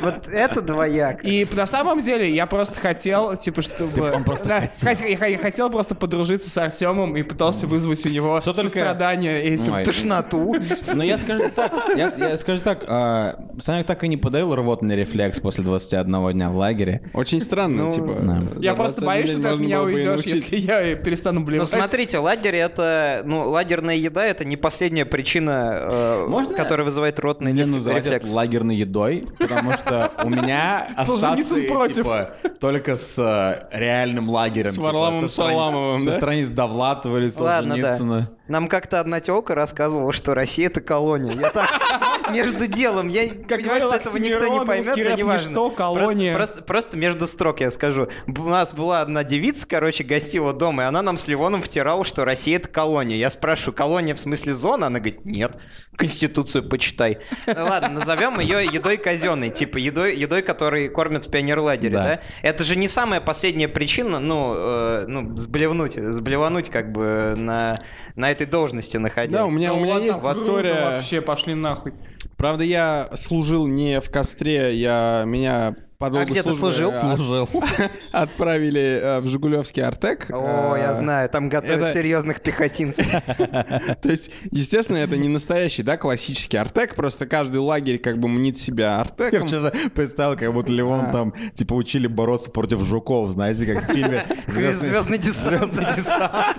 [0.00, 1.24] вот это двояк.
[1.24, 4.10] И на самом деле я просто хотел, типа, чтобы...
[4.12, 4.88] он просто Да, хотел.
[4.90, 8.68] хот- Я, я хотел просто подружиться с Артемом и пытался вызвать у него Что только-
[8.68, 9.74] сострадание этим.
[9.74, 9.84] Ой.
[9.84, 10.54] Тошноту.
[10.94, 14.96] Ну, я скажу так, я, я скажу так, а, Санек так и не подавил рвотный
[14.96, 17.02] рефлекс после 21 дня в лагере.
[17.12, 18.16] Очень странно, Ну, типа.
[18.22, 18.42] да.
[18.60, 21.68] Я просто 21 боюсь, что ты от меня уйдешь, если я перестану Ну, блевать.
[22.10, 27.52] Смотрите, лагерь это, ну, лагерная еда это не последняя причина, э, Можно которая вызывает ротный
[27.52, 28.32] Не реф- называть это рефлекс.
[28.32, 31.96] лагерной едой, потому что у меня ассоциации против.
[31.96, 34.70] типа, только с э, реальным лагерем.
[34.70, 37.28] С типа, Варламом Шаламовым, Со страниц Довлатова или.
[37.28, 38.30] Солженицына.
[38.48, 41.32] Нам как-то одна телка рассказывала, что Россия это колония.
[41.32, 41.68] Я так
[42.30, 45.48] между делом, я Как понимаю, говорил что этого никто не поймет, но рэп неважно.
[45.50, 46.34] ничто, колония.
[46.34, 48.08] Просто, просто- просто между строк я скажу.
[48.26, 52.24] У нас была одна девица, короче, гостила дома, и она нам с Ливоном втирала, что
[52.24, 53.16] Россия это колония.
[53.16, 54.86] Я спрашиваю, колония в смысле зона?
[54.86, 55.56] Она говорит, нет,
[55.96, 57.18] Конституцию почитай.
[57.46, 62.04] Ладно, назовем ее едой казенной, типа едой, едой, которой кормят в пионерлагере, Да.
[62.04, 62.20] да?
[62.42, 67.76] Это же не самая последняя причина, ну, э, ну, сблевнуть, сблевануть как бы на,
[68.14, 69.32] на этой должности находясь.
[69.32, 70.74] Да, у меня, у Ну меня ладно, есть история.
[70.94, 71.92] вообще, пошли нахуй.
[72.36, 76.90] Правда, я служил не в костре, я меня по долгу А где ты службы, служил?
[76.90, 77.48] э, Служил.
[78.12, 80.30] Отправили э, в Жигулевский Артек.
[80.30, 83.06] О, Э, я знаю, там готовят это- серьезных пехотинцев.
[83.36, 88.56] То есть, естественно, это не настоящий, да, классический Артек, просто каждый лагерь как бы мнит
[88.58, 89.48] себя Я Артеком.
[89.48, 94.24] сейчас представил, как будто Леон там, типа, учили бороться против жуков, знаете, как в фильме
[94.46, 95.56] Звездный десант.
[95.64, 96.56] Звездный десант.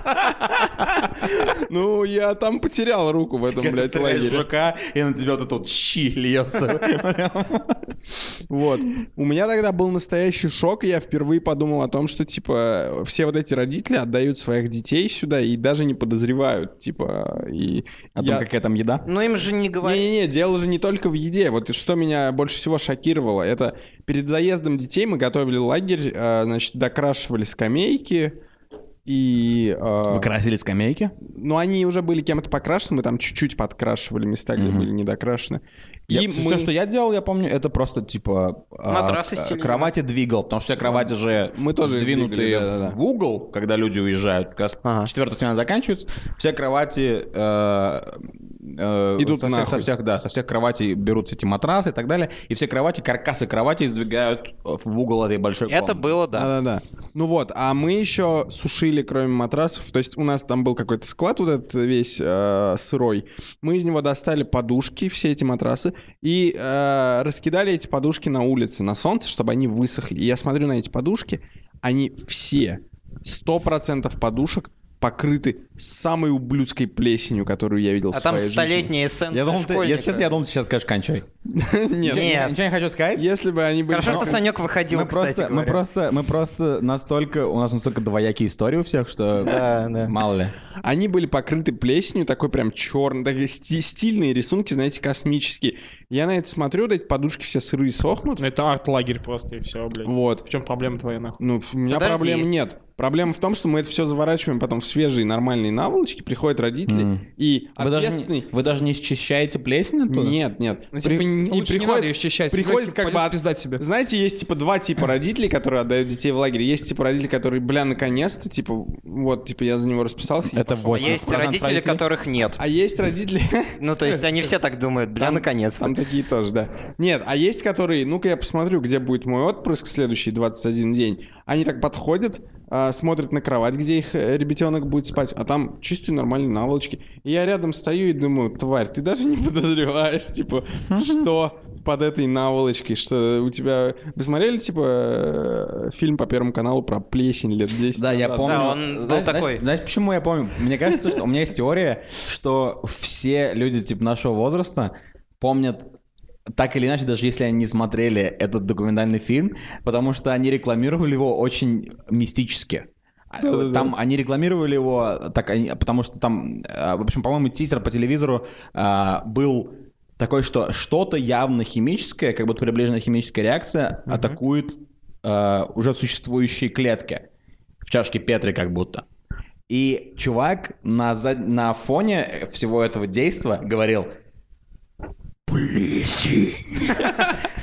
[1.70, 4.30] Ну, я там потерял руку в этом, блядь, лагере.
[4.30, 6.80] жука, и на тебя вот этот вот щи льется.
[8.48, 8.80] Вот.
[9.16, 13.26] У меня тогда был настоящий шок, и я впервые подумал о том, что, типа, все
[13.26, 17.84] вот эти родители отдают своих детей сюда и даже не подозревают, типа, и...
[18.14, 19.04] О том, я- какая там еда?
[19.06, 19.96] Ну им же не говорят.
[19.98, 21.50] Не-не-не, дело же не только в еде.
[21.50, 26.74] Вот что меня больше всего шокировало, это перед заездом детей мы готовили лагерь, э, значит,
[26.76, 28.34] докрашивали скамейки,
[29.04, 29.74] и...
[29.78, 31.10] э, Вы красили скамейки?
[31.34, 35.60] ну, они уже были кем-то покрашены, мы там чуть-чуть подкрашивали места, где были недокрашены.
[36.10, 39.60] Я, И все, мы- что я делал, я помню, это просто типа а, Матрасы стильные.
[39.62, 42.90] кровати двигал, потому что все кровати же Мы тоже сдвинутые двигали, да-да-да.
[42.96, 44.54] в угол, когда люди уезжают.
[44.54, 45.04] Когда Ага.
[45.06, 46.06] четвертая смена заканчивается,
[46.38, 48.00] все кровати э,
[48.76, 52.06] э, Идут со, всех, со всех, да, со всех кроватей берутся эти матрасы и так
[52.06, 56.00] далее, и все кровати, каркасы кровати сдвигают в угол этой большой Это комнаты.
[56.00, 56.40] было, да.
[56.40, 56.82] Да-да-да.
[57.14, 61.06] Ну вот, а мы еще сушили, кроме матрасов, то есть у нас там был какой-то
[61.06, 63.24] склад вот этот весь э, сырой.
[63.62, 68.82] Мы из него достали подушки, все эти матрасы, и э, раскидали эти подушки на улице,
[68.82, 70.18] на солнце, чтобы они высохли.
[70.18, 71.40] И я смотрю на эти подушки,
[71.80, 72.80] они все,
[73.22, 79.06] сто процентов подушек покрыты самой ублюдской плесенью, которую я видел А в там своей столетняя
[79.06, 79.94] эссенция Я думал, ты, школьника.
[79.96, 81.22] если честно, я думал, ты сейчас скажешь кончай.
[81.44, 81.58] жизни.
[81.74, 82.50] Нет, Ничего- Нет.
[82.50, 83.22] Ничего не хочу сказать.
[83.22, 84.00] если бы они были...
[84.00, 88.00] Хорошо, что Санек выходил, мы кстати просто, мы просто, мы просто настолько, у нас настолько
[88.00, 90.48] двоякие истории у всех, что мало ли.
[90.82, 95.76] Они были покрыты плесенью, такой прям черный, такие сти- стильные рисунки, знаете, космические.
[96.08, 98.40] Я на это смотрю, вот эти подушки все сырые сохнут.
[98.40, 100.06] Ну, это арт-лагерь просто, и все, блядь.
[100.08, 100.44] Вот.
[100.46, 101.44] В чем проблема твоя, нахуй?
[101.46, 102.78] Ну, у меня проблем нет.
[102.98, 107.04] Проблема в том, что мы это все заворачиваем потом в свежие нормальные наволочки, приходят родители,
[107.04, 107.20] Мгм.
[107.36, 110.28] и Вы даже, не, вы даже не счищаете плесень оттуда?
[110.28, 110.88] Нет, нет.
[110.90, 112.50] Ну, При- типа, не- и лучше не приходит- надо ее счищать.
[112.50, 113.78] Приходит как бы от- пиздать себе.
[113.78, 116.62] Знаете, есть типа два типа родителей, которые отдают детей в лагерь.
[116.62, 120.48] Есть типа родители, которые, бля, наконец-то, типа, вот, типа, я за него расписался.
[120.58, 120.86] Это пошел.
[120.88, 122.56] 8 Есть родители, которых нет.
[122.58, 123.40] А есть родители...
[123.80, 125.78] Ну, то есть они все так думают, бля, наконец-то.
[125.84, 126.68] Там такие тоже, да.
[126.98, 131.28] Нет, а есть которые, ну-ка я посмотрю, где будет мой отпрыск следующий 21 день.
[131.46, 135.80] Они так подходят, а, смотрят на кровать, где их э, ребятенок будет спать, а там
[135.80, 137.00] чистые нормальные наволочки.
[137.24, 140.64] И я рядом стою и думаю, тварь, ты даже не подозреваешь, типа,
[141.02, 143.94] что под этой наволочкой, что у тебя...
[144.14, 148.56] Вы смотрели, типа, э, фильм по Первому каналу про плесень лет 10 Да, я помню.
[148.56, 149.40] Да, он был такой.
[149.40, 150.50] Знаешь, знаешь, почему я помню?
[150.58, 154.92] Мне кажется, что у меня есть теория, что все люди типа нашего возраста
[155.40, 155.97] помнят
[156.56, 161.12] так или иначе, даже если они не смотрели этот документальный фильм, потому что они рекламировали
[161.12, 162.86] его очень мистически.
[163.30, 163.72] А, Да-да-да.
[163.74, 167.90] Там они рекламировали его, так, они- потому что там, э, в общем, по-моему, тизер по
[167.90, 169.70] телевизору э, был
[170.16, 174.74] такой, что что-то явно химическое, как будто приближенная химическая реакция, атакует
[175.22, 177.22] э, уже существующие клетки
[177.80, 179.04] в чашке Петри как будто.
[179.68, 184.06] И чувак на, зад- на фоне всего этого действа говорил
[185.50, 186.54] «Плесень».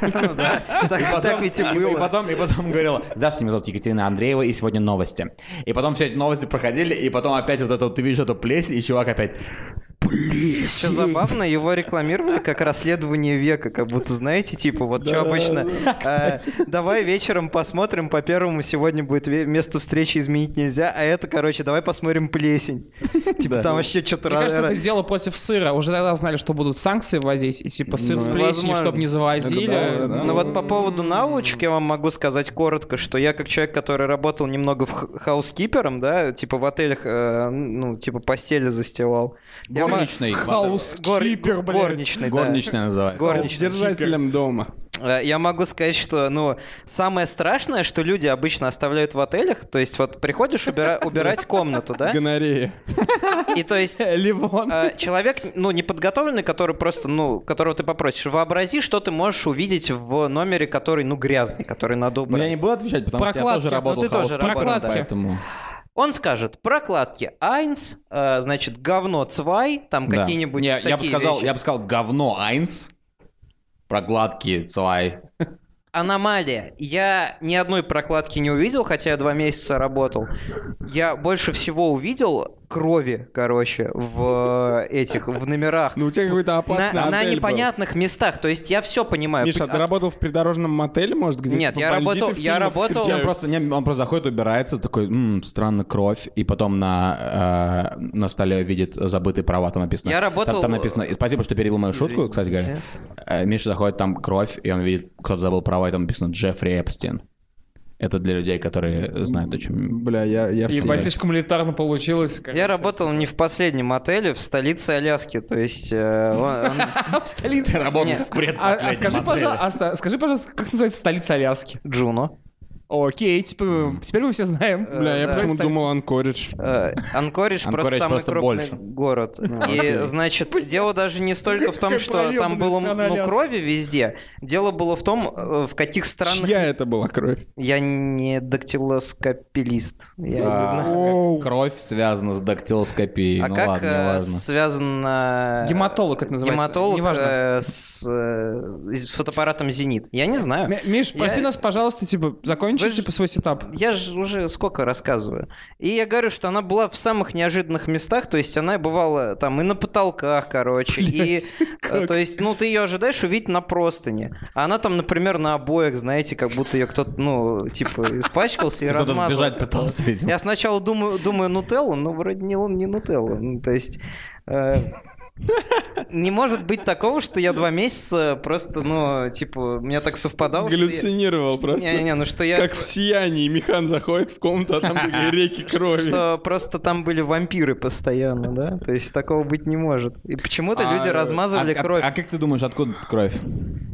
[0.02, 1.98] Ну так ведь и было.
[1.98, 5.32] потом, и потом говорила, здравствуйте, меня зовут Екатерина Андреева, и сегодня новости.
[5.66, 8.36] И потом все эти новости проходили, и потом опять вот это вот, ты видишь эту
[8.36, 9.38] плесень, и чувак опять,
[10.68, 15.68] Что забавно, его рекламировали как расследование века, как будто, знаете, типа, вот что обычно,
[16.06, 21.64] э, давай вечером посмотрим, по первому сегодня будет место встречи изменить нельзя, а это, короче,
[21.64, 22.92] давай посмотрим плесень.
[23.40, 24.30] Типа, там вообще что-то...
[24.30, 25.72] Мне кажется, это дело против сыра.
[25.74, 29.08] Уже тогда знали, что будут санкции вводить, и типа сыр Ну, с плесенью, чтобы не
[29.08, 29.68] завозили.
[29.68, 33.74] Да, Ну вот по поводу наволочек я вам могу сказать коротко, что я как человек,
[33.74, 39.36] который работал немного в хаускипером, да, типа в отелях, э, ну, типа постели застилал.
[39.70, 39.85] Я
[40.32, 41.78] Хаускипер, блядь.
[41.82, 42.38] Горничный, да.
[42.38, 43.20] Горничная называется.
[43.20, 43.70] Горничный.
[43.70, 44.68] Держателем дома.
[45.00, 46.56] Э, Я могу сказать, что, ну,
[46.88, 51.96] самое страшное, что люди обычно оставляют в отелях, то есть вот приходишь убира- убирать комнату,
[51.98, 52.72] да, Гонорея.
[53.56, 54.72] и то есть Ливон.
[54.72, 59.92] э, человек, ну, неподготовленный, который просто, ну, которого ты попросишь, вообрази, что ты можешь увидеть
[59.92, 62.44] в номере, который, ну, грязный, который надо Ну, убрать.
[62.44, 63.56] я не буду отвечать, потому что я Прокладки.
[63.64, 65.40] тоже Ну, работал ты тоже работал, поэтому...
[65.96, 70.18] Он скажет, прокладки Айнс, э, значит, говно Цвай, там Да.
[70.24, 71.46] какие-нибудь Не, я бы такие сказал, вещи.
[71.46, 72.90] я бы сказал говно Айнс,
[73.88, 75.20] прокладки Цвай.
[75.94, 76.74] Аномалия.
[76.78, 80.28] Я ни одной прокладки не увидел, хотя я два месяца работал.
[80.92, 85.94] Я больше всего увидел крови, короче, в э, этих, в номерах.
[85.96, 87.36] Ну, у тебя какой-то опасный на, на отель был.
[87.38, 88.40] непонятных местах.
[88.42, 89.46] То есть я все понимаю.
[89.46, 92.60] Миша, а ты От- работал в придорожном мотеле, может, где Нет, типа, я работал- я
[92.60, 97.94] работал- он, просто, не, он просто заходит, убирается, такой, «М, странно, кровь, и потом на,
[97.96, 100.10] э, на столе видит забытые права, там написано.
[100.12, 102.82] Я Там- работал- Там, написано, спасибо, что перебил мою шутку, кстати говоря.
[103.26, 106.74] Э, Миша заходит, там кровь, и он видит, кто-то забыл права, и там написано Джеффри
[106.82, 107.22] Эпстин.
[107.98, 110.04] Это для людей, которые знают, о чем...
[110.04, 110.50] Бля, я...
[110.50, 110.98] я в И теме.
[110.98, 112.40] слишком элитарно получилось.
[112.42, 112.60] короче.
[112.60, 115.40] Я работал не в последнем отеле, в столице Аляски.
[115.40, 115.94] То есть...
[115.94, 116.30] э,
[117.26, 117.72] в столице.
[117.74, 119.26] Ты работал в А, предпоследнем а скажи, отеле.
[119.26, 121.80] пожалуйста, скажи, пожалуйста, как называется столица Аляски?
[121.88, 122.32] Джуно.
[122.88, 124.86] Окей, типа, теперь мы все знаем.
[124.86, 126.50] Бля, я почему думал Анкоридж.
[126.58, 128.76] Э, Анкоридж просто Анкоридж самый просто крупный больше.
[128.76, 129.40] город.
[129.40, 129.94] И, окей.
[130.08, 134.18] значит, дело даже не столько в том, что там было ну, крови везде.
[134.42, 136.46] Дело было в том, э, в каких странах...
[136.48, 137.40] Чья это была кровь?
[137.58, 140.06] Я не дактилоскопилист.
[140.18, 141.40] Я не А, знаю.
[141.40, 143.42] Кровь связана с дактилоскопией.
[143.42, 145.66] А ну как э, связано...
[145.68, 146.56] Гематолог это называется.
[146.62, 147.24] Гематолог Неважно.
[147.26, 150.08] э, с, э, фотоаппаратом «Зенит».
[150.12, 150.70] Я не знаю.
[150.70, 153.66] Ми- Миш, прости нас, пожалуйста, типа, закончи, Ж- типа, свой setup.
[153.74, 155.48] Я же уже сколько рассказываю.
[155.80, 159.60] И я говорю, что она была в самых неожиданных местах, то есть она бывала там
[159.62, 161.40] и на потолках, короче, и...
[161.84, 164.38] э, То есть, ну, ты ее ожидаешь увидеть на простыне.
[164.54, 168.88] А она там, например, на обоях, знаете, как будто ее кто-то, ну, типа, испачкался и
[168.90, 169.30] Кто-то размазал.
[169.38, 170.30] сбежать пытался, видимо.
[170.32, 173.36] Я сначала думаю, думаю Нутелла, но вроде не, не Нутелла.
[173.36, 174.00] Ну, то есть...
[174.48, 174.76] э,
[176.12, 180.70] Не может быть такого, что я два месяца просто, ну, типа, у меня так совпадало.
[180.70, 181.92] что я- Галлюцинировал просто.
[181.92, 182.56] Не-не, ну что я...
[182.58, 186.08] Как в «Сиянии» Михан заходит в комнату, а там такие реки крови.
[186.10, 188.78] Что просто там были вампиры постоянно, да?
[188.78, 190.16] То есть такого быть не может.
[190.26, 192.02] И почему-то А, люди размазывали а, а- кровь.
[192.04, 193.36] а как ты думаешь, откуда кровь?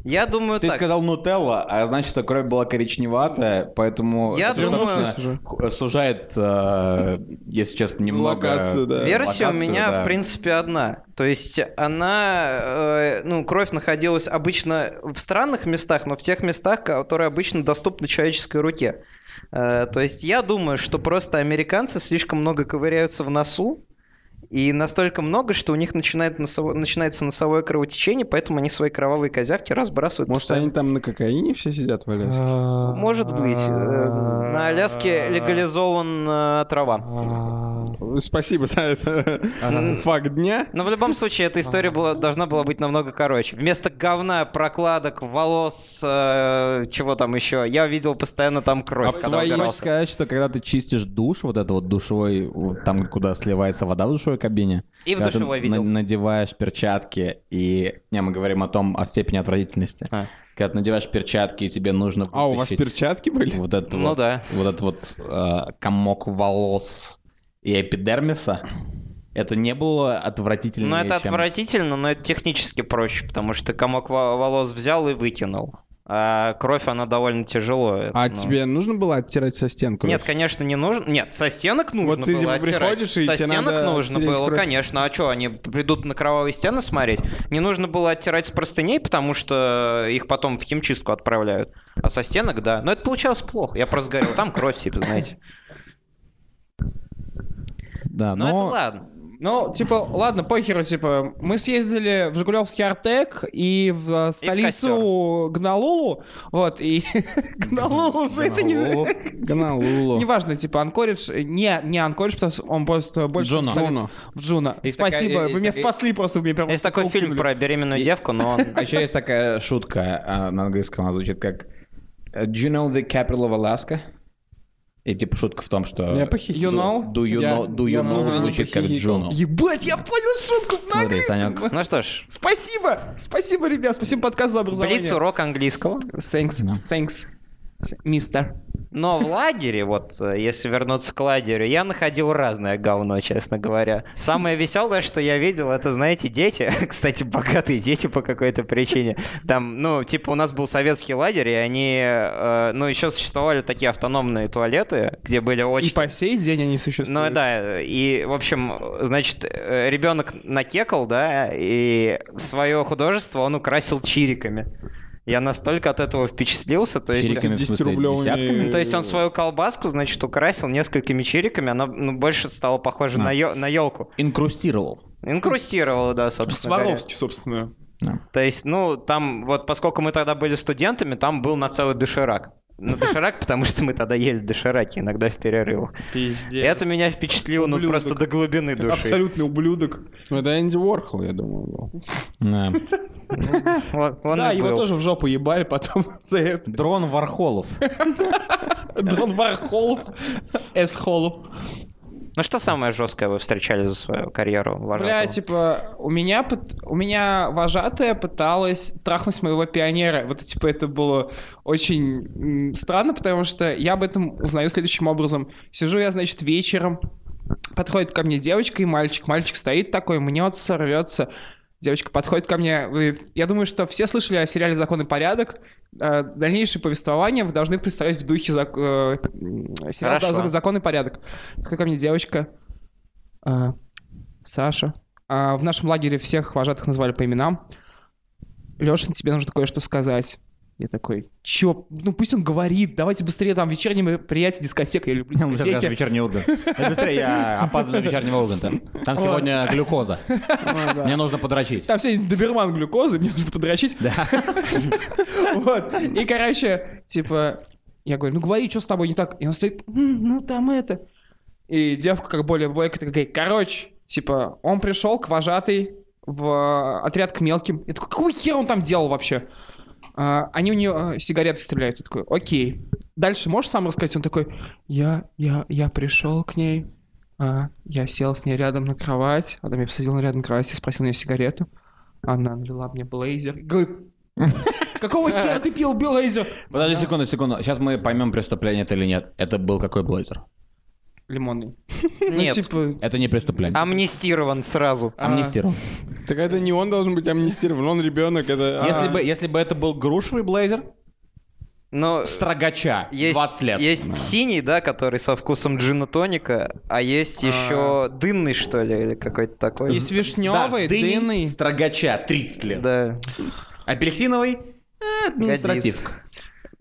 [0.03, 0.77] Я думаю Ты так.
[0.77, 7.77] сказал нутелла, а значит, что кровь была коричневатая, поэтому Я это думаю- сужает, э, если
[7.77, 8.29] честно, немного...
[8.47, 9.03] Локацию, да.
[9.03, 10.01] Версия у локацию, меня, да.
[10.01, 11.03] в принципе, одна.
[11.15, 16.83] То есть она, э, ну, кровь находилась обычно в странных местах, но в тех местах,
[16.83, 19.03] которые обычно доступны человеческой руке.
[19.51, 23.83] Э, То есть я думаю, что просто американцы слишком много ковыряются в носу,
[24.51, 29.29] и настолько много, что у них начинает носово- начинается носовое кровотечение, поэтому они свои кровавые
[29.29, 30.27] козявки разбрасывают.
[30.27, 30.65] Может, постоянно.
[30.65, 32.43] они там на кокаине все сидят в Аляске?
[32.43, 33.57] Может быть.
[33.69, 36.97] Э, На Аляске легализован э, трава.
[38.19, 39.39] Спасибо за это
[40.01, 40.67] факт дня.
[40.73, 43.55] Но в любом случае, эта история была, должна была быть намного короче.
[43.55, 49.15] Вместо говна, прокладок, волос, э, чего там еще, я видел постоянно там кровь.
[49.23, 49.51] А твои-.
[49.51, 52.51] Хочешь сказать, что когда ты чистишь душ, вот это вот душевой,
[52.83, 55.83] там, куда сливается вода в душевой кабине, И в душевой видел.
[55.83, 57.99] надеваешь перчатки и...
[58.11, 60.07] Не, мы говорим о том, о степени отвратительности.
[60.11, 60.27] А.
[60.55, 63.55] Когда ты надеваешь перчатки, и тебе нужно А, у вас перчатки были?
[63.57, 64.43] Вот этот Ну вот, да.
[64.51, 67.19] вот этот вот э, комок волос
[67.61, 68.61] и эпидермиса,
[69.33, 70.89] это не было отвратительно.
[70.89, 75.13] Ну, это отвратительно, но это технически проще, потому что ты комок во- волос взял и
[75.13, 75.75] вытянул.
[76.05, 77.95] А кровь, она довольно тяжело.
[77.97, 78.35] это, А ну.
[78.35, 80.09] тебе нужно было оттирать со стен кровь?
[80.11, 81.09] Нет, конечно, не нужно.
[81.09, 82.79] Нет, со стенок нужно Вот ты, было типа, оттирать.
[82.79, 84.59] приходишь, и Со тебе стенок надо нужно было, кровь.
[84.59, 85.05] конечно.
[85.05, 87.19] А что, они придут на кровавые стены смотреть?
[87.51, 91.69] Не нужно было оттирать с простыней, потому что их потом в химчистку отправляют.
[92.01, 92.81] А со стенок, да.
[92.81, 93.77] Но это получалось плохо.
[93.77, 95.37] Я просто говорил, там кровь, типа, знаете.
[98.05, 98.49] Да, Но но...
[98.49, 99.09] это ладно.
[99.41, 106.23] Ну, типа, ладно, похеру, типа, мы съездили в Жигулевский Артек и в э, столицу Гналулу,
[106.51, 107.03] вот, и
[107.55, 108.75] Гонолулу уже это не...
[109.43, 110.19] Гонолулу.
[110.19, 113.53] Неважно, типа, Анкоридж, не, не Анкоридж, потому что он просто больше...
[113.53, 114.09] Столица- Джуно.
[114.35, 114.77] В Джуно.
[114.83, 116.69] Есть Спасибо, такая- вы меня есть- спасли просто, мне прям...
[116.69, 118.61] Есть такой фильм про беременную девку, но он...
[118.75, 121.65] А еще есть такая шутка а, на английском, она звучит как
[122.31, 124.01] э, Do you know the capital of Alaska?
[125.03, 126.13] И типа шутка в том, что...
[126.15, 126.71] Я похихикал.
[126.71, 127.11] You know?
[127.11, 128.83] Do you Я- know, do you know звучит как.
[128.85, 129.31] Джуно.
[129.31, 131.41] Ебать, я понял шутку на Смотри, английском.
[131.57, 131.71] Санек.
[131.71, 134.99] Ну что ж, Спасибо, спасибо, ребят, спасибо подкаст за образование.
[134.99, 135.99] блиц урок английского.
[136.17, 137.25] Thanks, thanks,
[138.03, 138.55] мистер.
[138.91, 144.03] Но в лагере, вот э, если вернуться к лагерю, я находил разное говно, честно говоря.
[144.17, 149.15] Самое веселое, что я видел, это, знаете, дети, кстати, богатые дети по какой-то причине.
[149.47, 153.89] Там, ну, типа у нас был советский лагерь, и они, э, ну, еще существовали такие
[153.89, 155.93] автономные туалеты, где были И очень...
[155.93, 157.29] по сей день они существуют.
[157.29, 164.01] Ну да, и, в общем, значит, э, ребенок накекал, да, и свое художество он украсил
[164.01, 164.67] чириками.
[165.25, 167.27] Я настолько от этого впечатлился, то есть...
[167.27, 168.19] Чириками, в смысле, 10-рублевыми.
[168.23, 168.61] десятками?
[168.65, 173.19] Ну, То есть он свою колбаску, значит, украсил несколькими чириками, она ну, больше стала похожа
[173.19, 173.23] А.
[173.25, 174.11] на, ё- на елку.
[174.17, 175.03] Инкрустировал.
[175.21, 176.85] Инкрустировала, да, собственно говоря.
[176.85, 177.73] Сваровский, собственно.
[178.33, 182.51] То есть, ну, там, вот поскольку мы тогда были студентами, там был на целый доширак.
[182.81, 185.93] На доширак, потому что мы тогда ели дошираки иногда в перерывах.
[186.13, 186.65] Пиздец.
[186.65, 188.93] Это меня впечатлило, ну, просто до глубины души.
[188.93, 190.01] Абсолютный ублюдок.
[190.31, 192.03] Это Энди Уорхол, я думаю, был.
[192.39, 192.73] Да.
[194.23, 196.69] Да, его тоже в жопу ебали потом за это.
[196.69, 197.67] Дрон Вархолов.
[198.95, 200.01] Дрон Вархолов,
[200.73, 201.47] Эсхолов.
[202.35, 205.27] Ну, что самое жесткое вы встречали за свою карьеру Бля, вожатого?
[205.27, 206.47] типа, у меня,
[206.83, 210.25] у меня вожатая пыталась трахнуть моего пионера.
[210.25, 211.31] Вот, типа, это было
[211.65, 215.49] очень странно, потому что я об этом узнаю следующим образом.
[215.71, 216.99] Сижу я, значит, вечером,
[217.75, 219.27] подходит ко мне девочка и мальчик.
[219.27, 221.29] Мальчик стоит такой, мнется, рвется.
[221.81, 222.87] Девочка подходит ко мне.
[223.33, 225.59] Я думаю, что все слышали о сериале «Закон и порядок».
[225.99, 230.47] Э, Дальнейшее повествование вы должны представить в духе зак- э, сериала Хорошо.
[230.47, 231.19] «Закон и порядок».
[231.55, 232.49] Такой ко мне девочка.
[233.43, 233.73] «А,
[234.43, 234.93] Саша.
[235.27, 237.65] В нашем лагере всех вожатых назвали по именам.
[238.77, 240.39] Лешин, тебе нужно кое-что сказать.
[240.81, 241.85] Я такой, чё?
[241.91, 245.85] Ну пусть он говорит, давайте быстрее, там вечернее мероприятие, дискотека, я люблю дискотеки.
[245.85, 246.49] вечерний Ургант.
[246.49, 248.71] Э, Быстрее, я опаздываю вечернего Урганта.
[249.05, 250.19] Там сегодня глюкоза.
[251.05, 251.85] Мне нужно подрочить.
[251.85, 253.95] Там все доберман глюкозы, мне нужно подрочить.
[253.99, 254.27] Да.
[255.53, 255.93] Вот.
[256.01, 257.63] И, короче, типа,
[258.05, 259.35] я говорю, ну говори, что с тобой не так?
[259.39, 261.01] И он стоит, «М, ну там это.
[261.67, 267.41] И девка, как более бойкая, такая, короче, типа, он пришел к вожатой в отряд к
[267.41, 267.83] мелким.
[267.87, 269.47] Я такой, какого хера он там делал вообще?
[270.21, 271.97] А, они у нее сигареты стреляют.
[271.97, 272.87] Я такой, окей.
[273.15, 274.15] Дальше можешь сам рассказать?
[274.15, 274.53] Он такой,
[274.87, 276.85] я, я, я пришел к ней,
[277.39, 280.75] а, я сел с ней рядом на кровать, она меня посадила рядом на кровать, я
[280.75, 281.67] спросил у нее сигарету,
[282.21, 283.63] она налила мне блейзер.
[283.63, 284.11] Говорю,
[284.99, 286.45] какого хера ты пил блейзер?
[286.69, 287.57] Подожди секунду, секунду.
[287.63, 289.33] Сейчас мы поймем, преступление это или нет.
[289.37, 290.43] Это был какой блейзер?
[291.31, 291.75] Лимонный.
[292.19, 293.77] Нет, Ну, типа, Это не преступление.
[293.79, 295.13] амнистирован сразу.
[295.17, 295.73] Амнистировал.
[296.27, 298.83] Так это не он должен быть амнистирован, он ребенок, это...
[298.87, 300.83] Если А, бы, если бы это был грушевый блейзер,
[301.91, 303.79] Но строгача, есть, 20 лет.
[303.81, 309.15] есть синий, да, который со вкусом джина тоника, а есть еще дынный, что ли, или
[309.15, 309.91] какой-то такой.
[309.93, 311.45] Есть вишневый, Да, с дыней, дынный.
[311.47, 312.81] Строгача, 30 лет.
[312.81, 313.19] Да.
[313.85, 314.53] Апельсиновый,
[315.01, 316.09] э, административ.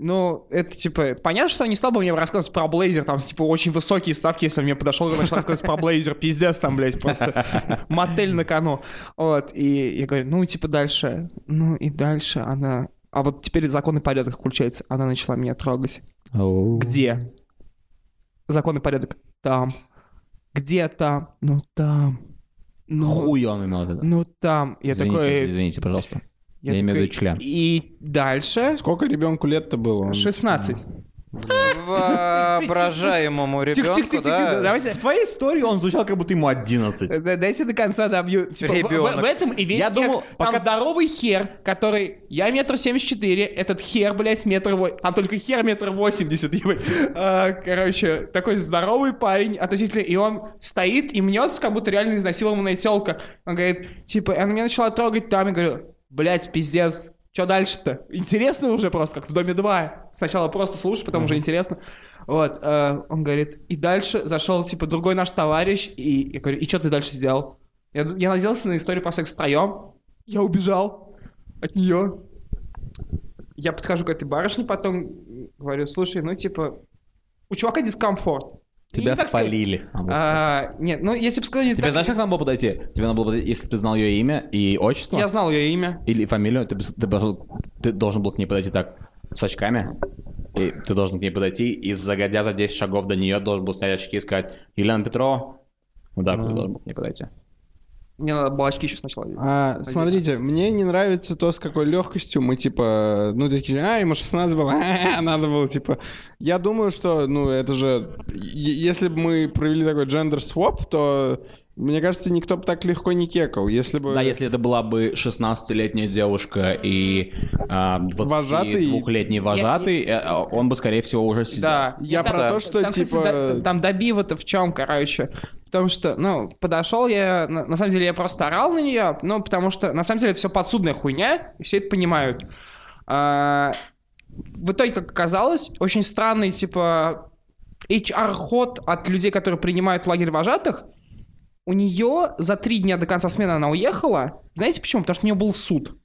[0.03, 3.71] Ну, это типа, понятно, что они стал бы мне рассказывать про Блейзер, там, типа, очень
[3.71, 7.45] высокие ставки, если он мне подошел и начал рассказывать про Блейзер, пиздец там, блядь, просто
[7.91, 8.81] мотель на кону.
[9.19, 12.89] Вот, и я говорю, ну, типа, дальше, ну, и дальше она...
[13.11, 14.85] А вот теперь закон и порядок включается.
[14.89, 16.01] Она начала меня трогать.
[16.33, 17.35] Где?
[18.49, 19.19] Закон и порядок.
[19.43, 19.69] Там.
[20.55, 21.35] Где там?
[21.43, 22.21] Ну, там.
[22.87, 24.01] Ну, Хуй он имел в виду.
[24.03, 24.79] ну там.
[24.81, 25.47] Я Извините, такой...
[25.47, 26.23] извините, пожалуйста.
[26.63, 27.37] Я имею в виду член.
[27.41, 28.75] И дальше...
[28.77, 30.07] Сколько ребенку лет-то было?
[30.07, 30.77] Он- 16.
[31.87, 34.61] Воображаемому ребенку, тихо, тихо, тихо, да.
[34.63, 34.93] давайте...
[34.95, 37.23] В твоей истории он звучал, как будто ему 11.
[37.23, 38.47] Да- Дайте до конца добью.
[38.53, 39.21] Типа, в- в, Ребенок.
[39.21, 42.25] в этом и весь Я думал, Там пока- здоровый хер, который...
[42.29, 44.77] Я метр семьдесят четыре, этот хер, блядь, метр...
[45.03, 46.81] Там только хер метр восемьдесят, ебать.
[47.15, 50.01] А, Короче, такой здоровый парень относительно...
[50.01, 53.21] И он стоит и мнется, как будто реально изнасилованная телка.
[53.47, 57.13] Он говорит, типа, она меня начала трогать там, и говорю, блядь, пиздец.
[57.33, 58.05] Что дальше-то?
[58.11, 60.11] Интересно уже просто, как в Доме 2.
[60.13, 61.79] Сначала просто слушай, потом уже интересно.
[62.27, 66.67] Вот, э, он говорит, и дальше зашел, типа, другой наш товарищ, и я говорю, и
[66.67, 67.61] что ты дальше сделал?
[67.93, 69.93] Я, я надеялся на историю про секс втроем.
[70.27, 71.17] Я убежал
[71.63, 72.21] от нее.
[73.57, 75.11] Я подхожу к этой барышне, потом
[75.59, 76.81] говорю, слушай, ну, типа,
[77.49, 78.60] у чувака дискомфорт.
[78.93, 79.89] Тебя не спалили.
[79.95, 82.81] А, нет, ну, я тебе сказал, не Тебе так- знаешь, как надо было подойти?
[82.93, 85.73] Тебе надо было подойти, если бы ты знал ее имя и отчество, Я знал ее
[85.73, 86.03] имя.
[86.07, 87.39] или фамилию, ты, бы- ты должен-
[87.83, 88.97] ты должен был к ней подойти так,
[89.33, 89.89] с очками,
[90.57, 93.75] и ты должен к ней подойти, и загодя за 10 шагов до нее должен был
[93.75, 95.61] снять очки и сказать, Елена Петрова,
[96.17, 97.27] вот так вот ты должен был к ней подойти.
[98.21, 99.27] Мне надо было очки еще сначала.
[99.39, 104.15] А, смотрите, мне не нравится то, с какой легкостью мы, типа, ну, такие, а, ему
[104.15, 104.73] 16 было,
[105.19, 105.99] а, надо было, типа.
[106.39, 111.41] Я думаю, что, ну, это же, если бы мы провели такой swap, то,
[111.81, 113.67] мне кажется, никто бы так легко не кекал.
[113.69, 114.13] Если бы...
[114.15, 117.33] Да, если это была бы 16-летняя девушка и
[117.69, 118.91] а, Вожатый.
[118.91, 120.21] 22-летний вожатый, э,
[120.51, 121.63] он бы, скорее всего, уже сидел.
[121.63, 121.97] Да.
[122.01, 125.31] Я И про там- то, что, там, кстати, типа- да- там добива-то в чем, короче?
[125.67, 129.19] В том, что, ну, подошел я, на, на самом деле я просто орал на нее,
[129.23, 132.43] ну, потому что, на самом деле, это все подсудная хуйня, и все это понимают.
[133.07, 133.73] А,
[134.29, 137.31] в итоге, как оказалось, очень странный, типа,
[137.89, 140.85] HR-ход от людей, которые принимают лагерь вожатых,
[141.67, 144.43] у нее за три дня до конца смены она уехала.
[144.55, 145.03] Знаете почему?
[145.03, 145.97] Потому что у нее был суд.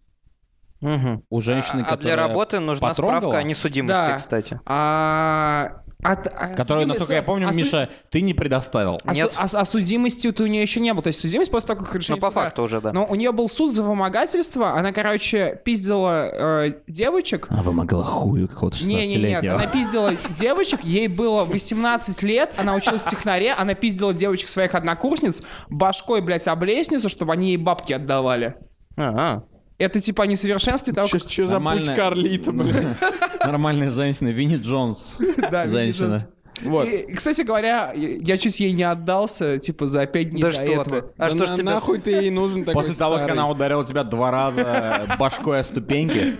[0.81, 1.23] Мгм.
[1.29, 4.17] У женщины, а, а для которая работы нужна потрогала, справка о несудимости, Да.
[4.17, 4.59] кстати.
[4.65, 8.99] А, от- а Которую, судимость- насколько я помню, а су- Миша, ты не предоставил.
[9.05, 9.31] А, Нет.
[9.31, 11.01] су- а- а судимости-то у нее еще не было.
[11.03, 12.43] То есть судимость после того, как решение Ну, по суда.
[12.45, 12.93] факту уже, да.
[12.93, 14.71] Но у нее был суд за вымогательство.
[14.77, 16.29] Она, короче, пиздила
[16.67, 17.47] э, девочек.
[17.49, 22.75] А вымогала хую какого-то Не, не, нет, она пиздила девочек, ей было 18 лет, она
[22.75, 27.57] училась в технаре, она пиздила девочек своих однокурсниц, башкой, блядь, об лестницу, чтобы они ей
[27.57, 28.55] бабки отдавали.
[28.97, 29.43] Ага.
[29.77, 31.21] Это типа несовершенстве того, как...
[31.29, 32.95] Что за путь Карлита, блин?
[33.43, 35.19] Нормальная женщина, Винни Джонс.
[35.51, 36.27] Да, Женщина.
[36.61, 36.87] Вот.
[36.87, 40.63] И, кстати говоря, я чуть ей не отдался, типа, за 5 дней Да до что
[40.63, 40.83] этого.
[40.85, 40.97] ты?
[41.17, 41.65] А Да что ж на- тебе...
[41.65, 43.41] Нахуй ты ей нужен такой После того, как старый?
[43.41, 46.37] она ударила тебя два раза башкой о ступеньки.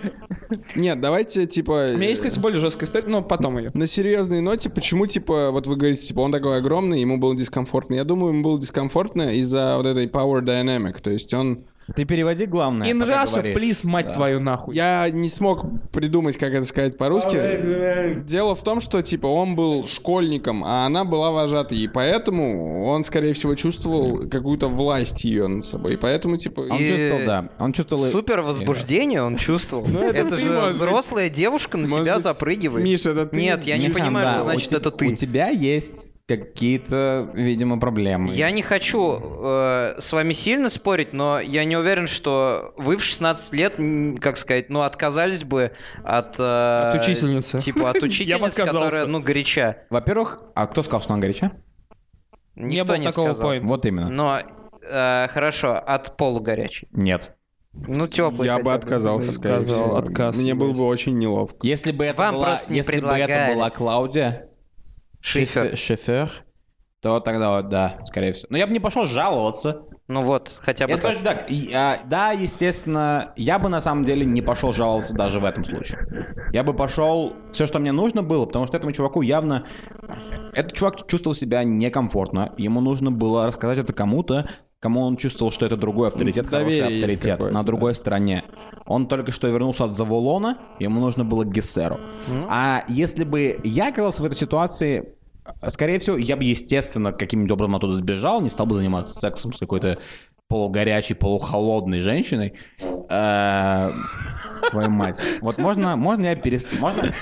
[0.74, 1.88] Нет, давайте, типа...
[1.92, 3.70] У меня есть, кстати, более жесткая история, но потом ее.
[3.74, 7.94] На серьезной ноте, почему, типа, вот вы говорите, типа, он такой огромный, ему было дискомфортно.
[7.96, 10.98] Я думаю, ему было дискомфортно из-за вот этой power dynamic.
[11.02, 11.64] То есть он...
[11.94, 12.90] Ты переводи главное.
[12.90, 13.56] In Russia, говоришь.
[13.56, 14.12] please, мать Да.
[14.14, 14.74] твою нахуй.
[14.74, 18.20] Я не смог придумать, как это сказать по-русски.
[18.24, 21.78] Дело в том, что, типа, он был школьником, а она была вожатой.
[21.78, 25.94] И поэтому он, скорее всего, чувствовал какую-то власть ее над собой.
[25.94, 26.60] И поэтому, типа...
[26.62, 27.48] Он И- чувствовал, да.
[27.58, 28.04] Он чувствовал...
[28.06, 29.86] Супер возбуждение он чувствовал.
[29.86, 32.84] Ну, это же взрослая девушка на тебя запрыгивает.
[32.84, 33.36] Миша, это ты?
[33.36, 35.08] Нет, я не понимаю, что значит это ты.
[35.08, 38.32] У тебя есть какие-то, видимо, проблемы.
[38.34, 43.04] Я не хочу э, с вами сильно спорить, но я не уверен, что вы в
[43.04, 43.74] 16 лет,
[44.20, 45.72] как сказать, ну, отказались бы
[46.04, 46.38] от...
[46.38, 47.58] э, От учительницы.
[47.58, 49.84] Типа от учительницы, которая, ну, горяча.
[49.88, 51.52] Во-первых, а кто сказал, что она горяча?
[52.56, 53.48] Не Никто было такого сказал.
[53.50, 53.68] поинта.
[53.68, 54.08] Вот именно.
[54.08, 54.40] Но,
[54.82, 56.88] э, хорошо, от полугорячей.
[56.92, 57.36] Нет.
[57.86, 58.46] Ну, теплый.
[58.46, 59.96] Я бы отказался, скорее всего.
[59.96, 60.36] отказ.
[60.38, 61.58] Мне было бы очень неловко.
[61.66, 63.32] Если бы это Вам была, просто не если бы предлагали.
[63.32, 64.48] это была Клаудия
[65.20, 65.76] Шифер.
[65.76, 66.30] Шифер,
[67.00, 68.48] то тогда вот, да, скорее всего.
[68.50, 69.82] Но я бы не пошел жаловаться.
[70.08, 74.04] Ну вот, хотя бы Я скажу так, и, а, да, естественно, я бы на самом
[74.04, 76.26] деле не пошел жаловаться даже в этом случае.
[76.52, 79.66] Я бы пошел все, что мне нужно было, потому что этому чуваку явно...
[80.52, 82.54] Этот чувак чувствовал себя некомфортно.
[82.56, 84.48] Ему нужно было рассказать это кому-то,
[84.86, 87.62] кому он чувствовал, что это другой авторитет, Доверие хороший авторитет, на да.
[87.64, 88.44] другой стороне.
[88.86, 91.98] Он только что вернулся от Заволона, ему нужно было Гессеру.
[92.48, 95.16] А если бы я оказался в этой ситуации,
[95.66, 99.58] скорее всего, я бы, естественно, каким-нибудь образом оттуда сбежал, не стал бы заниматься сексом с
[99.58, 99.98] какой-то
[100.46, 102.52] полугорячей, полухолодной женщиной.
[103.10, 103.90] Э,
[104.70, 105.22] Твою мать.
[105.40, 106.80] Вот можно, можно я перестану...
[106.80, 107.14] Можно?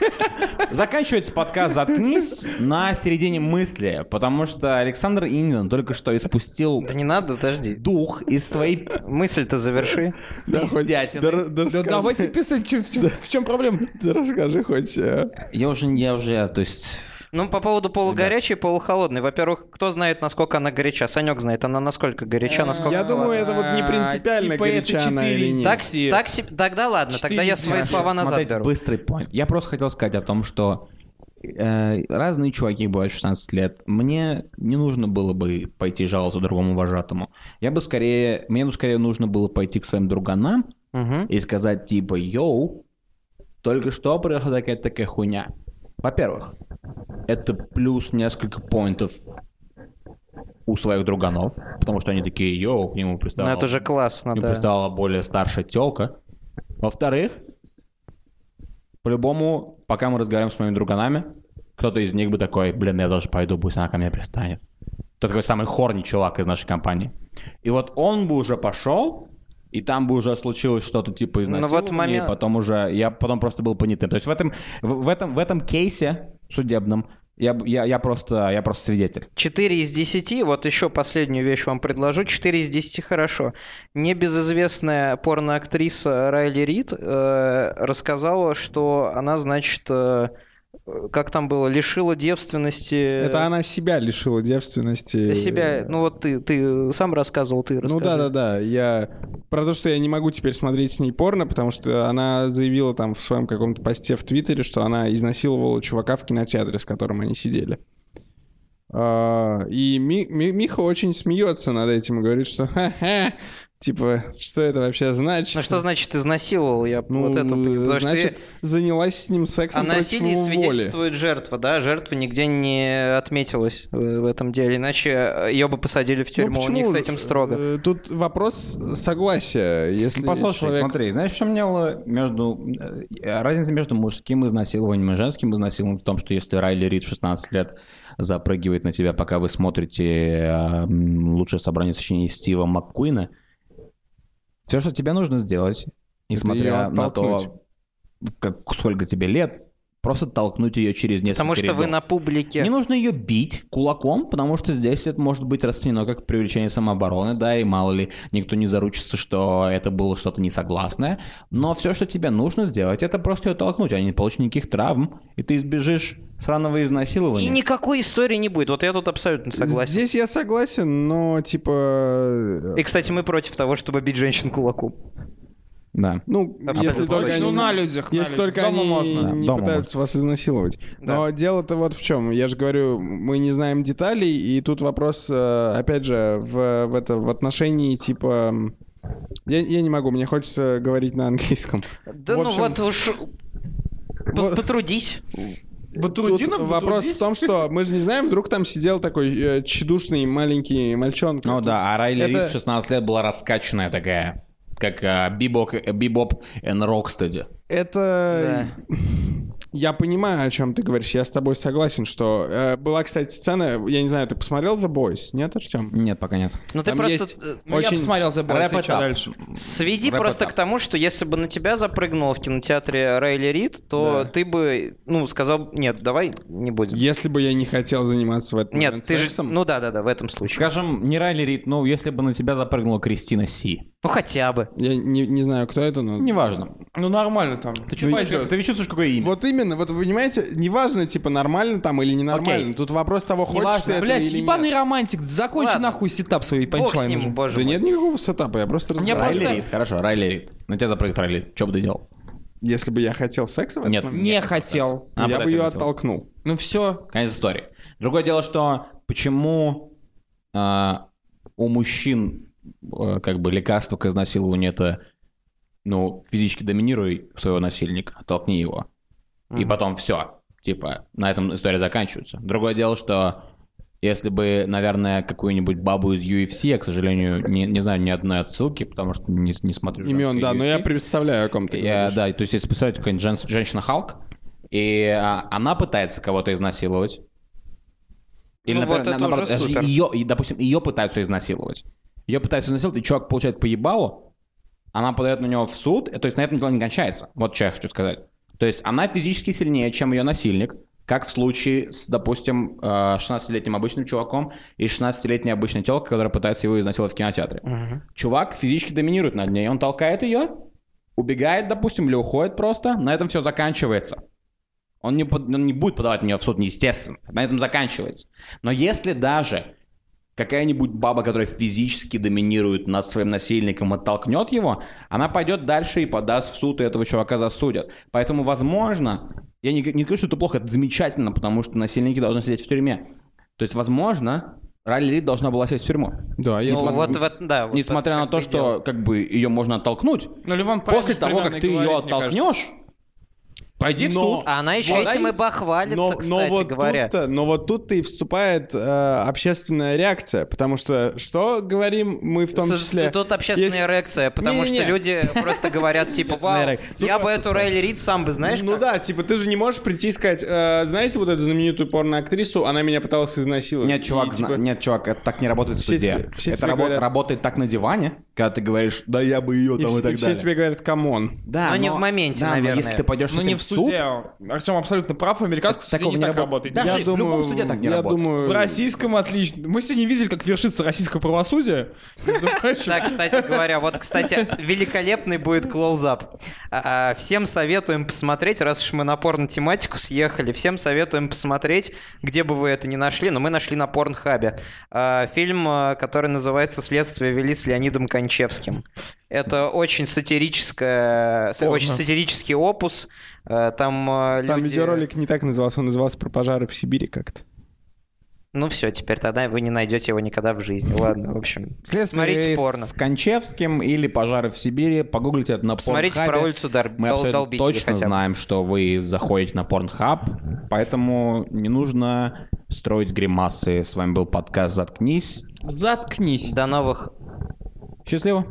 [0.70, 7.04] Заканчивается подкаст «Заткнись» на середине мысли, потому что Александр Индин только что испустил Да не
[7.04, 7.74] надо, подожди.
[7.74, 10.14] дух из своей Мысль-то заверши.
[10.46, 13.80] Да, хоть- да, да Да давайте писать, чё- в чём- в чем проблема?
[14.02, 14.96] Да расскажи хоть.
[14.98, 17.00] э, Я уже, я уже, то есть...
[17.34, 19.20] Ну, по поводу полугорячей и полухолодной.
[19.20, 21.08] Во-первых, кто знает, насколько она горяча?
[21.08, 22.92] Санек знает, она насколько горяча, насколько...
[22.92, 26.56] Я думаю, это вот не принципиально, Типа горяча она или 4 нет.
[26.56, 28.64] Тогда ладно, тогда я свои слова назад беру.
[28.64, 29.28] быстрый point.
[29.32, 30.88] Я просто хотел сказать о том, что
[31.42, 33.82] э, разные чуваки бывают в 16 лет.
[33.86, 37.30] Мне не нужно было бы пойти жаловаться другому вожатому.
[37.60, 38.46] Я бы скорее...
[38.48, 41.26] Мне бы скорее нужно было пойти к своим друганам Мгм.
[41.26, 42.84] и сказать типа, йоу,
[43.62, 45.48] только что произошла такая такая хуйня.
[46.04, 46.52] Во-первых,
[47.26, 49.10] это плюс несколько поинтов
[50.66, 54.32] у своих друганов, потому что они такие, йоу, к нему Ну, пристала, это же классно,
[54.32, 54.52] к нему да.
[54.52, 56.16] пристала более старшая телка.
[56.76, 57.32] Во-вторых,
[59.00, 61.24] по-любому, пока мы разговариваем с моими друганами,
[61.74, 64.60] кто-то из них бы такой, блин, я тоже пойду, пусть она ко мне пристанет.
[65.16, 67.12] Кто такой самый хорни чувак из нашей компании.
[67.62, 69.30] И вот он бы уже пошел,
[69.74, 73.40] и там бы уже случилось что-то типа изнасилования, вот момент- и потом уже, я потом
[73.40, 74.08] просто был понятым.
[74.08, 74.52] То есть в этом,
[74.82, 77.06] в, в этом, в этом кейсе судебном
[77.36, 79.26] я, я, я, просто, я просто свидетель.
[79.34, 82.22] 4 из 10, вот еще последнюю вещь вам предложу.
[82.22, 83.52] 4 из 10 хорошо.
[83.94, 90.28] Небезызвестная порноактриса Райли Рид э, рассказала, что она, значит, э,
[91.12, 92.94] как там было, лишила девственности...
[93.08, 95.32] Это она себя лишила девственности.
[95.34, 98.04] Себя, ну вот ты, ты сам рассказывал, ты Ну расскажи.
[98.04, 98.58] да, да, да.
[98.58, 99.08] Я
[99.50, 102.94] про то, что я не могу теперь смотреть с ней порно, потому что она заявила
[102.94, 107.20] там в своем каком-то посте в Твиттере, что она изнасиловала чувака в кинотеатре, с которым
[107.22, 107.78] они сидели.
[108.92, 113.32] А, И Ми- Ми- Миха очень смеется над этим и говорит, что ха-ха,
[113.84, 115.54] типа, что это вообще значит?
[115.54, 116.84] Ну что значит изнасиловал?
[116.86, 117.48] Я Ну, вот это...
[117.48, 120.50] Потому что значит, занялась с ним сексом О против насилии его воли.
[120.54, 121.80] свидетельствует жертва, да?
[121.80, 126.64] Жертва нигде не отметилась в, этом деле, иначе ее бы посадили в Ну, тюрьму.
[126.64, 127.56] У них с этим строго.
[127.58, 128.54] Э, Тут вопрос
[128.94, 129.90] согласия.
[129.90, 132.58] Если Ну, Послушай, человек- смотри, знаешь, в чем дело между...
[133.22, 137.08] э, Разница между мужским изнасилованием и женским изнасилованием в том, что если Райли Рид в
[137.08, 137.74] 16 лет
[138.18, 143.30] запрыгивает на тебя, пока вы смотрите э, лучшее собрание сочинений Стива МакКуина,
[144.64, 145.86] все, что тебе нужно сделать,
[146.28, 147.40] несмотря на то,
[148.38, 149.66] как, сколько тебе лет,
[150.04, 151.90] просто толкнуть ее через несколько Потому что вы рядов.
[151.90, 152.62] на публике.
[152.62, 157.34] Не нужно ее бить кулаком, потому что здесь это может быть расценено как привлечение самообороны,
[157.34, 161.20] да, и мало ли никто не заручится, что это было что-то несогласное.
[161.50, 165.20] Но все, что тебе нужно сделать, это просто ее толкнуть, а не получить никаких травм,
[165.36, 167.46] и ты избежишь сраного изнасилования.
[167.46, 168.68] И никакой истории не будет.
[168.68, 169.92] Вот я тут абсолютно согласен.
[169.92, 172.74] Здесь я согласен, но типа...
[172.76, 174.94] И, кстати, мы против того, чтобы бить женщин кулаком.
[175.94, 176.20] Да.
[176.26, 177.34] Ну, Абсолютно если только точно.
[177.34, 177.44] они...
[177.44, 178.46] Ну, на людях, на Если людях.
[178.46, 179.22] только Дома они можно.
[179.22, 180.78] Да, не дома пытаются вас изнасиловать.
[181.00, 181.14] Да.
[181.14, 182.30] Но дело-то вот в чем.
[182.30, 186.94] Я же говорю, мы не знаем деталей, и тут вопрос, э, опять же, в, в,
[186.94, 188.52] это, в отношении типа...
[189.46, 191.84] Я, я не могу, мне хочется говорить на английском.
[192.06, 193.10] Да В ну общем, вот уж...
[194.34, 195.20] вот- Потрудись.
[195.96, 199.62] Батрудинов, Тут вопрос в том, что мы же не знаем, вдруг там сидел такой э,
[199.62, 201.46] тщедушный маленький мальчонка.
[201.46, 204.44] Ну да, а Райли Это- Рид в 16 лет была раскачанная такая,
[204.78, 207.46] как а, Бибок, Бибоп и Рокстеди.
[207.68, 208.66] Это...
[209.72, 211.10] Я понимаю, о чем ты говоришь.
[211.12, 212.46] Я с тобой согласен, что...
[212.48, 213.82] э, была, кстати, сцена...
[213.88, 215.30] Я не знаю, ты посмотрел The Boys?
[215.32, 215.90] Нет, Артем?
[215.92, 216.52] Нет, пока нет.
[216.74, 217.12] Ну ты просто...
[217.24, 218.98] есть- э, Ну, я Очень посмотрел The Boys, чё up.
[219.00, 219.32] дальше?
[219.56, 220.50] Сведи Wrap просто up.
[220.50, 224.30] к тому, что если бы на тебя запрыгнула в кинотеатре Райли Рид, то Да.
[224.30, 226.96] ты бы, ну, сказал, нет, давай не будем.
[226.96, 229.24] Если бы я не хотел заниматься в этом Нет, ты же...
[229.24, 230.56] сексом, Ну да-да-да, в этом случае.
[230.56, 233.90] Скажем, не Райли Рид, ну, если бы на тебя запрыгнула Кристина Си.
[234.04, 234.68] Ну хотя бы.
[234.76, 236.18] я не, не знаю, кто это, но...
[236.18, 236.76] Неважно.
[236.96, 237.74] Ну, нормально там.
[237.74, 238.48] Ты чувствуешь, пойдёт.
[238.50, 239.24] ты чувствуешь, какое имя?
[239.26, 242.64] Вот именно, вот вы понимаете, неважно, типа, нормально там или ненормально.
[242.64, 242.74] Окей.
[242.74, 243.84] Тут вопрос того, хочешь Неважно.
[243.86, 244.74] ты этого Блять, или ебаный нет.
[244.74, 245.88] романтик, закончи Ладно.
[245.88, 247.28] нахуй setup свой Бог с punchline ним, уже.
[247.30, 247.72] боже Да мой.
[247.72, 248.92] нет никакого setup'а, я просто.
[248.94, 250.68] Райли просто- Рид, хорошо, Райли Рид.
[250.68, 251.52] На тебя запрыгнет Райли Рид.
[251.56, 252.10] Что бы ты делал?
[252.60, 254.04] Если бы я хотел секса в Нет.
[254.04, 255.10] момент, Не хотел.
[255.16, 255.78] А, я бы ее хотел.
[255.78, 256.30] оттолкнул.
[256.44, 256.94] Ну все.
[257.10, 257.64] Конец истории.
[258.00, 259.96] Другое дело, что почему
[260.54, 261.08] а,
[261.56, 262.53] у мужчин э,
[263.22, 265.02] как бы лекарство к изнасилованию это
[265.84, 268.86] ну, физически доминируй своего насильника, оттолкни его.
[269.56, 270.40] И потом все.
[270.62, 272.38] Типа, на этом история заканчивается.
[272.40, 273.44] Другое дело, что
[274.00, 278.40] если бы, наверное, какую-нибудь бабу из UFC, я, к сожалению, не, не знаю ни одной
[278.40, 280.06] отсылки, потому что не, не смотрю.
[280.06, 280.68] Имен, да, но UFC.
[280.68, 284.16] я представляю, о ком ты Я- да, то есть если представить какая-нибудь жен- женщина-халк,
[284.70, 287.20] и а, она пытается кого-то изнасиловать.
[288.64, 291.84] Или, Ну например, вот это наоборот, даже ее, допустим, ее пытаются изнасиловать.
[292.26, 294.34] Ее пытаются изнасиловать, и чувак получает по ебалу,
[294.92, 297.30] она подает на него в суд, то есть на этом дело не кончается.
[297.34, 298.20] Вот что я хочу сказать.
[298.58, 302.86] То есть она физически сильнее, чем ее насильник, как в случае с, допустим, э,
[303.18, 307.60] 16-летним обычным чуваком и 16-летней обычной телкой, которая пытается его изнасиловать в кинотеатре.
[308.14, 310.48] Чувак физически доминирует над ней, он толкает ее,
[311.16, 314.22] убегает, допустим, или уходит просто, на этом все заканчивается.
[315.02, 317.18] Он не, под- он не будет подавать на нее в суд, естественно.
[317.28, 318.28] На этом заканчивается.
[318.62, 319.76] Но если даже
[320.34, 326.52] какая-нибудь баба, которая физически доминирует над своим насильником, оттолкнет его, она пойдет дальше и подаст
[326.52, 327.90] в суд, и этого чувака засудят.
[328.10, 332.42] Поэтому, возможно, я не, не говорю, что это плохо, это замечательно, потому что насильники должны
[332.42, 333.06] сидеть в тюрьме.
[333.56, 336.12] То есть, возможно, Райли Рид должна была сесть в тюрьму.
[336.36, 336.96] Да, я Ну, смотрю.
[336.96, 338.78] вот, вот, да, вот Несмотря на то, что дело.
[338.80, 342.68] как бы ее можно оттолкнуть, Ну, Ливан после того, как ты ее оттолкнешь,
[343.78, 344.44] пойди в Но- суд.
[344.46, 345.06] А она еще Вот.
[345.08, 347.08] этим и бахвалится, но, кстати но вот говоря.
[347.08, 352.54] Тут, но вот тут-то и вступает э, общественная реакция, потому что что говорим мы в
[352.54, 353.10] том С- числе...
[353.10, 354.80] Тут общественная Если- реакция, потому Не-не-не.
[354.82, 358.72] что люди просто говорят, типа, вау, я бы эту Райли Рид сам бы, знаешь, Ну
[358.72, 361.88] как?» да, типа ты же не можешь прийти и сказать, э, знаете вот эту знаменитую
[361.90, 363.88] порноактрису, она меня пыталась изнасиловать.
[363.88, 366.30] Нет, чувак, типа, нет, чувак, это так не работает в суде.
[366.46, 366.66] это
[367.00, 370.02] работает так на диване, когда ты говоришь, да я бы ее и, там и, вс-
[370.02, 370.40] так и все далее.
[370.40, 371.40] тебе говорят, come on.
[371.46, 372.76] Да, Но не в моменте, да, но наверное.
[372.82, 374.02] если ты пойдешь Ну, не в суде.
[374.50, 375.40] Артем абсолютно прав.
[375.40, 376.74] В американском суде не не так рабо- работает.
[376.74, 378.22] Даже я в любом думаю, суде так не я работает.
[378.24, 379.68] думаю, В российском отлично.
[379.68, 381.88] Мы сегодня видели, как вершится российское правосудие.
[382.86, 386.42] Да, кстати говоря, вот, кстати, великолепный будет клоузап.
[386.70, 392.42] А, а, Всем советуем посмотреть, раз уж мы на порно-тематику съехали, всем советуем посмотреть, где
[392.42, 394.58] бы вы это ни нашли, но мы нашли на Порнхабе.
[394.90, 395.64] А, Фильм,
[395.98, 398.84] который называется «Следствие вели с Леонидом Кончевским».
[399.28, 403.08] Это очень сатирическое, с- очень сатирический опус.
[403.46, 407.06] А, Там, а, Там люди- видеоролик не так назывался, он назывался про пожары в Сибири
[407.06, 407.42] как-то.
[408.56, 410.94] Ну все, теперь тогда вы не найдете его никогда в жизни.
[410.96, 411.76] Ладно, в общем.
[411.84, 412.86] Следствие Смотрите с порно.
[412.96, 415.02] Кончевским или пожары в Сибири.
[415.02, 416.26] Погуглите это на Pornhub.
[416.26, 418.06] про улицу Дор- Мы Дол- абсолютно точно хотя бы.
[418.06, 423.82] знаем, что вы заходите на Pornhub, поэтому не нужно строить гримасы.
[423.82, 425.42] С вами был подкаст «Заткнись».
[425.64, 426.50] Заткнись.
[426.50, 427.08] До новых
[428.06, 428.44] Счастливо.